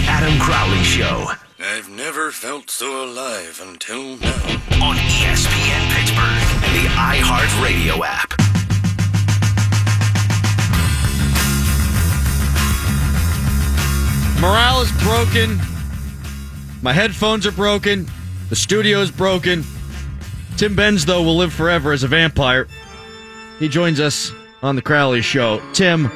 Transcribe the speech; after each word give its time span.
The 0.00 0.06
Adam 0.06 0.38
Crowley 0.38 0.82
Show. 0.82 1.26
I've 1.58 1.90
never 1.90 2.30
felt 2.30 2.70
so 2.70 3.04
alive 3.04 3.60
until 3.62 4.16
now. 4.16 4.32
On 4.80 4.96
ESPN 4.96 5.92
Pittsburgh 5.92 6.64
and 6.64 6.74
the 6.74 6.88
iHeartRadio 6.96 8.00
app. 8.02 8.30
Morale 14.40 14.80
is 14.80 14.92
broken. 15.02 15.60
My 16.80 16.94
headphones 16.94 17.46
are 17.46 17.52
broken. 17.52 18.06
The 18.48 18.56
studio 18.56 19.00
is 19.00 19.10
broken. 19.10 19.64
Tim 20.56 20.74
Benz, 20.74 21.04
though, 21.04 21.22
will 21.22 21.36
live 21.36 21.52
forever 21.52 21.92
as 21.92 22.04
a 22.04 22.08
vampire. 22.08 22.68
He 23.58 23.68
joins 23.68 24.00
us 24.00 24.32
on 24.62 24.76
the 24.76 24.82
Crowley 24.82 25.20
Show. 25.20 25.60
Tim. 25.74 26.10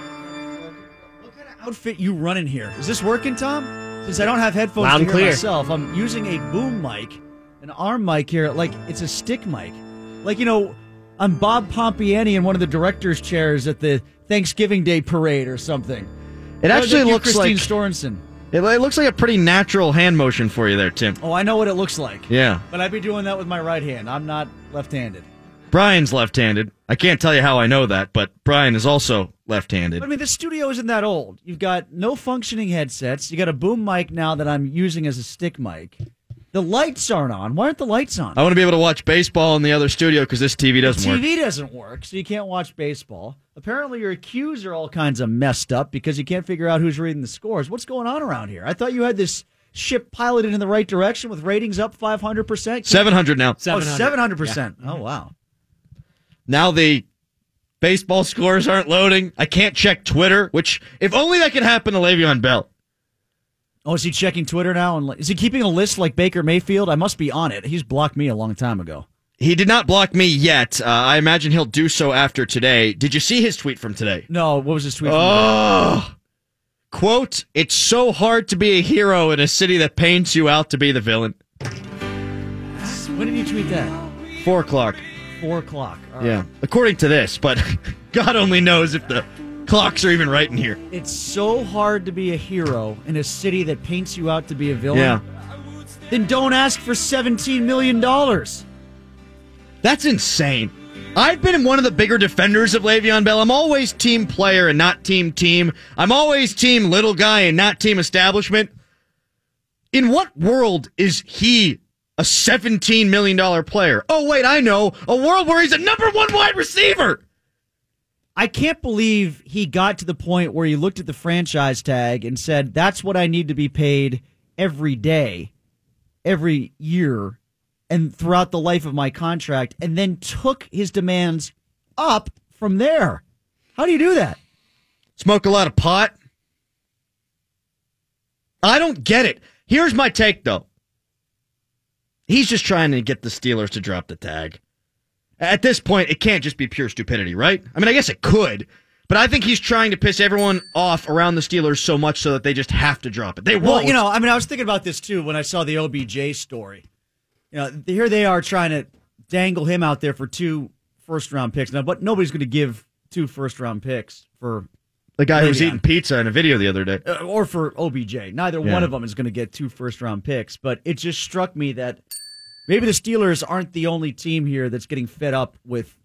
Outfit 1.66 1.98
you 1.98 2.12
running 2.12 2.46
here? 2.46 2.72
Is 2.78 2.86
this 2.86 3.02
working, 3.02 3.34
Tom? 3.36 3.64
Since 4.04 4.20
I 4.20 4.26
don't 4.26 4.38
have 4.38 4.52
headphones 4.52 4.84
Loud 4.84 4.98
to 4.98 5.04
hear 5.04 5.12
clear. 5.12 5.26
myself, 5.30 5.70
I'm 5.70 5.94
using 5.94 6.26
a 6.26 6.38
boom 6.52 6.82
mic, 6.82 7.18
an 7.62 7.70
arm 7.70 8.04
mic 8.04 8.28
here, 8.28 8.50
like 8.50 8.72
it's 8.86 9.00
a 9.00 9.08
stick 9.08 9.46
mic. 9.46 9.72
Like, 10.24 10.38
you 10.38 10.44
know, 10.44 10.74
I'm 11.18 11.38
Bob 11.38 11.70
Pompeani 11.70 12.34
in 12.36 12.44
one 12.44 12.54
of 12.54 12.60
the 12.60 12.66
director's 12.66 13.18
chairs 13.18 13.66
at 13.66 13.80
the 13.80 14.02
Thanksgiving 14.28 14.84
Day 14.84 15.00
parade 15.00 15.48
or 15.48 15.56
something. 15.56 16.06
It 16.60 16.70
actually 16.70 17.04
looks 17.04 17.32
Christine 17.34 17.56
like 17.56 17.92
Sorensen. 17.92 18.18
it, 18.52 18.62
it 18.62 18.80
looks 18.80 18.98
like 18.98 19.08
a 19.08 19.12
pretty 19.12 19.38
natural 19.38 19.92
hand 19.92 20.18
motion 20.18 20.50
for 20.50 20.68
you 20.68 20.76
there, 20.76 20.90
Tim. 20.90 21.14
Oh, 21.22 21.32
I 21.32 21.42
know 21.42 21.56
what 21.56 21.68
it 21.68 21.74
looks 21.74 21.98
like. 21.98 22.28
Yeah. 22.28 22.60
But 22.70 22.82
I'd 22.82 22.92
be 22.92 23.00
doing 23.00 23.24
that 23.24 23.38
with 23.38 23.46
my 23.46 23.60
right 23.60 23.82
hand. 23.82 24.10
I'm 24.10 24.26
not 24.26 24.48
left-handed. 24.72 25.24
Brian's 25.70 26.12
left-handed. 26.12 26.72
I 26.90 26.94
can't 26.94 27.20
tell 27.20 27.34
you 27.34 27.42
how 27.42 27.58
I 27.58 27.66
know 27.66 27.86
that, 27.86 28.12
but 28.12 28.30
Brian 28.44 28.76
is 28.76 28.86
also 28.86 29.33
left-handed. 29.46 30.00
But 30.00 30.06
I 30.06 30.08
mean, 30.08 30.18
the 30.18 30.26
studio 30.26 30.70
isn't 30.70 30.86
that 30.86 31.04
old. 31.04 31.40
You've 31.44 31.58
got 31.58 31.92
no 31.92 32.16
functioning 32.16 32.68
headsets. 32.68 33.30
You 33.30 33.36
got 33.36 33.48
a 33.48 33.52
boom 33.52 33.84
mic 33.84 34.10
now 34.10 34.34
that 34.34 34.48
I'm 34.48 34.66
using 34.66 35.06
as 35.06 35.18
a 35.18 35.22
stick 35.22 35.58
mic. 35.58 35.98
The 36.52 36.62
lights 36.62 37.10
aren't 37.10 37.32
on. 37.32 37.56
Why 37.56 37.66
aren't 37.66 37.78
the 37.78 37.86
lights 37.86 38.16
on? 38.20 38.38
I 38.38 38.42
want 38.42 38.52
to 38.52 38.56
be 38.56 38.62
able 38.62 38.72
to 38.72 38.78
watch 38.78 39.04
baseball 39.04 39.56
in 39.56 39.62
the 39.62 39.72
other 39.72 39.88
studio 39.88 40.22
because 40.22 40.38
this 40.38 40.54
TV 40.54 40.80
doesn't 40.80 41.10
work. 41.10 41.20
TV 41.20 41.36
doesn't 41.36 41.72
work, 41.72 42.04
so 42.04 42.16
you 42.16 42.22
can't 42.22 42.46
watch 42.46 42.76
baseball. 42.76 43.36
Apparently, 43.56 43.98
your 43.98 44.14
cues 44.14 44.64
are 44.64 44.72
all 44.72 44.88
kinds 44.88 45.20
of 45.20 45.28
messed 45.28 45.72
up 45.72 45.90
because 45.90 46.16
you 46.16 46.24
can't 46.24 46.46
figure 46.46 46.68
out 46.68 46.80
who's 46.80 46.98
reading 46.98 47.22
the 47.22 47.28
scores. 47.28 47.68
What's 47.68 47.84
going 47.84 48.06
on 48.06 48.22
around 48.22 48.50
here? 48.50 48.62
I 48.64 48.72
thought 48.72 48.92
you 48.92 49.02
had 49.02 49.16
this 49.16 49.44
ship 49.72 50.12
piloted 50.12 50.54
in 50.54 50.60
the 50.60 50.68
right 50.68 50.86
direction 50.86 51.28
with 51.28 51.42
ratings 51.42 51.80
up 51.80 51.98
500%. 51.98 52.86
700 52.86 53.36
now. 53.36 53.50
Oh, 53.50 53.54
700%. 53.54 54.76
Oh, 54.86 54.94
wow. 54.94 55.32
Now 56.46 56.70
the 56.70 57.04
baseball 57.84 58.24
scores 58.24 58.66
aren't 58.66 58.88
loading. 58.88 59.30
I 59.36 59.44
can't 59.44 59.76
check 59.76 60.04
Twitter, 60.04 60.48
which 60.52 60.80
if 61.00 61.12
only 61.12 61.40
that 61.40 61.52
could 61.52 61.62
happen 61.62 61.92
to 61.92 62.00
Le'Veon 62.00 62.40
Bell. 62.40 62.70
Oh, 63.84 63.92
is 63.92 64.02
he 64.02 64.10
checking 64.10 64.46
Twitter 64.46 64.72
now? 64.72 64.96
And 64.96 65.20
Is 65.20 65.28
he 65.28 65.34
keeping 65.34 65.60
a 65.60 65.68
list 65.68 65.98
like 65.98 66.16
Baker 66.16 66.42
Mayfield? 66.42 66.88
I 66.88 66.94
must 66.94 67.18
be 67.18 67.30
on 67.30 67.52
it. 67.52 67.66
He's 67.66 67.82
blocked 67.82 68.16
me 68.16 68.28
a 68.28 68.34
long 68.34 68.54
time 68.54 68.80
ago. 68.80 69.04
He 69.36 69.54
did 69.54 69.68
not 69.68 69.86
block 69.86 70.14
me 70.14 70.24
yet. 70.24 70.80
Uh, 70.80 70.86
I 70.86 71.18
imagine 71.18 71.52
he'll 71.52 71.66
do 71.66 71.90
so 71.90 72.14
after 72.14 72.46
today. 72.46 72.94
Did 72.94 73.12
you 73.12 73.20
see 73.20 73.42
his 73.42 73.54
tweet 73.54 73.78
from 73.78 73.92
today? 73.92 74.24
No, 74.30 74.56
what 74.56 74.72
was 74.72 74.84
his 74.84 74.94
tweet? 74.94 75.10
from 75.10 75.20
Oh, 75.20 76.14
quote, 76.90 77.44
it's 77.52 77.74
so 77.74 78.12
hard 78.12 78.48
to 78.48 78.56
be 78.56 78.78
a 78.78 78.80
hero 78.80 79.30
in 79.30 79.40
a 79.40 79.48
city 79.48 79.76
that 79.76 79.94
paints 79.94 80.34
you 80.34 80.48
out 80.48 80.70
to 80.70 80.78
be 80.78 80.90
the 80.90 81.02
villain. 81.02 81.34
When 81.58 83.26
did 83.26 83.36
you 83.36 83.44
tweet 83.44 83.68
that? 83.68 84.10
Four 84.42 84.60
o'clock. 84.60 84.96
Four 85.44 85.58
o'clock. 85.58 85.98
All 86.14 86.20
right. 86.20 86.26
Yeah. 86.26 86.44
According 86.62 86.96
to 86.96 87.08
this, 87.08 87.36
but 87.36 87.62
God 88.12 88.34
only 88.34 88.62
knows 88.62 88.94
if 88.94 89.06
the 89.08 89.22
clocks 89.66 90.02
are 90.02 90.10
even 90.10 90.30
right 90.30 90.50
in 90.50 90.56
here. 90.56 90.78
It's 90.90 91.12
so 91.12 91.62
hard 91.64 92.06
to 92.06 92.12
be 92.12 92.32
a 92.32 92.36
hero 92.36 92.96
in 93.06 93.16
a 93.16 93.24
city 93.24 93.62
that 93.64 93.82
paints 93.82 94.16
you 94.16 94.30
out 94.30 94.48
to 94.48 94.54
be 94.54 94.70
a 94.70 94.74
villain. 94.74 95.00
Yeah. 95.00 95.20
Then 96.08 96.26
don't 96.26 96.54
ask 96.54 96.80
for 96.80 96.92
$17 96.92 97.60
million. 97.60 98.00
That's 99.82 100.06
insane. 100.06 100.70
I've 101.14 101.42
been 101.42 101.62
one 101.62 101.76
of 101.76 101.84
the 101.84 101.90
bigger 101.90 102.16
defenders 102.16 102.74
of 102.74 102.82
Le'Veon 102.82 103.22
Bell. 103.24 103.42
I'm 103.42 103.50
always 103.50 103.92
team 103.92 104.26
player 104.26 104.68
and 104.68 104.78
not 104.78 105.04
team 105.04 105.30
team. 105.30 105.72
I'm 105.98 106.10
always 106.10 106.54
team 106.54 106.90
little 106.90 107.12
guy 107.12 107.40
and 107.40 107.56
not 107.56 107.80
team 107.80 107.98
establishment. 107.98 108.70
In 109.92 110.08
what 110.08 110.34
world 110.38 110.90
is 110.96 111.22
he 111.26 111.80
a 112.16 112.22
$17 112.22 113.08
million 113.08 113.64
player? 113.64 114.04
Oh, 114.08 114.28
wait, 114.28 114.44
I 114.44 114.60
know. 114.60 114.92
A 115.08 115.16
world 115.16 115.48
where 115.48 115.62
he's 115.62 115.72
a 115.72 115.78
number 115.78 116.10
one 116.10 116.32
wide 116.32 116.56
receiver. 116.56 117.24
I 118.36 118.46
can't 118.46 118.82
believe 118.82 119.42
he 119.46 119.66
got 119.66 119.98
to 119.98 120.04
the 120.04 120.14
point 120.14 120.54
where 120.54 120.66
he 120.66 120.76
looked 120.76 120.98
at 120.98 121.06
the 121.06 121.12
franchise 121.12 121.82
tag 121.82 122.24
and 122.24 122.38
said, 122.38 122.74
that's 122.74 123.04
what 123.04 123.16
I 123.16 123.26
need 123.26 123.48
to 123.48 123.54
be 123.54 123.68
paid 123.68 124.22
every 124.58 124.96
day, 124.96 125.52
every 126.24 126.72
year, 126.78 127.38
and 127.88 128.14
throughout 128.14 128.50
the 128.50 128.58
life 128.58 128.86
of 128.86 128.94
my 128.94 129.10
contract, 129.10 129.74
and 129.80 129.96
then 129.96 130.16
took 130.16 130.68
his 130.72 130.90
demands 130.90 131.52
up 131.96 132.30
from 132.50 132.78
there. 132.78 133.22
How 133.74 133.86
do 133.86 133.92
you 133.92 133.98
do 133.98 134.14
that? 134.16 134.38
Smoke 135.16 135.46
a 135.46 135.50
lot 135.50 135.68
of 135.68 135.76
pot. 135.76 136.14
I 138.62 138.78
don't 138.78 139.04
get 139.04 139.26
it. 139.26 139.40
Here's 139.66 139.94
my 139.94 140.08
take, 140.08 140.42
though. 140.42 140.66
He's 142.26 142.48
just 142.48 142.64
trying 142.64 142.90
to 142.92 143.02
get 143.02 143.22
the 143.22 143.28
Steelers 143.28 143.70
to 143.70 143.80
drop 143.80 144.08
the 144.08 144.16
tag. 144.16 144.60
At 145.40 145.62
this 145.62 145.80
point, 145.80 146.10
it 146.10 146.20
can't 146.20 146.42
just 146.42 146.56
be 146.56 146.66
pure 146.68 146.88
stupidity, 146.88 147.34
right? 147.34 147.62
I 147.74 147.80
mean, 147.80 147.88
I 147.88 147.92
guess 147.92 148.08
it 148.08 148.22
could, 148.22 148.66
but 149.08 149.18
I 149.18 149.26
think 149.26 149.44
he's 149.44 149.60
trying 149.60 149.90
to 149.90 149.96
piss 149.96 150.20
everyone 150.20 150.62
off 150.74 151.08
around 151.08 151.34
the 151.34 151.40
Steelers 151.40 151.78
so 151.78 151.98
much 151.98 152.20
so 152.20 152.32
that 152.32 152.44
they 152.44 152.54
just 152.54 152.70
have 152.70 153.00
to 153.02 153.10
drop 153.10 153.38
it. 153.38 153.44
They 153.44 153.56
won't. 153.56 153.64
Well, 153.66 153.82
you 153.82 153.92
know, 153.92 154.06
I 154.06 154.18
mean, 154.20 154.30
I 154.30 154.34
was 154.34 154.46
thinking 154.46 154.62
about 154.62 154.84
this 154.84 155.00
too 155.00 155.22
when 155.22 155.36
I 155.36 155.42
saw 155.42 155.64
the 155.64 155.76
OBJ 155.76 156.36
story. 156.36 156.84
You 157.50 157.58
know, 157.58 157.82
here 157.86 158.08
they 158.08 158.24
are 158.24 158.40
trying 158.40 158.70
to 158.70 158.86
dangle 159.28 159.64
him 159.64 159.82
out 159.82 160.00
there 160.00 160.14
for 160.14 160.26
two 160.26 160.70
first 161.04 161.32
round 161.32 161.52
picks. 161.52 161.72
Now, 161.72 161.82
but 161.82 162.02
nobody's 162.02 162.30
going 162.30 162.40
to 162.40 162.46
give 162.46 162.86
two 163.10 163.26
first 163.26 163.60
round 163.60 163.82
picks 163.82 164.26
for 164.38 164.68
the 165.16 165.24
guy 165.24 165.42
who 165.42 165.48
was 165.48 165.60
eating 165.62 165.78
pizza 165.80 166.18
in 166.18 166.26
a 166.26 166.30
video 166.30 166.58
the 166.58 166.66
other 166.68 166.84
day. 166.84 167.00
uh, 167.06 167.24
or 167.24 167.44
for 167.44 167.72
OBJ. 167.78 168.32
Neither 168.32 168.60
Yeah. 168.60 168.72
one 168.72 168.82
of 168.82 168.90
them 168.92 169.04
is 169.04 169.14
going 169.14 169.26
to 169.26 169.30
get 169.30 169.52
two 169.52 169.68
first 169.68 170.00
round 170.00 170.24
picks. 170.24 170.56
But 170.56 170.80
it 170.84 170.94
just 170.94 171.20
struck 171.20 171.54
me 171.54 171.72
that 171.72 171.98
maybe 172.66 172.86
the 172.86 172.92
Steelers 172.92 173.42
aren't 173.46 173.72
the 173.72 173.86
only 173.86 174.12
team 174.12 174.46
here 174.46 174.68
that's 174.68 174.86
getting 174.86 175.06
fed 175.06 175.34
up 175.34 175.56
with 175.64 175.96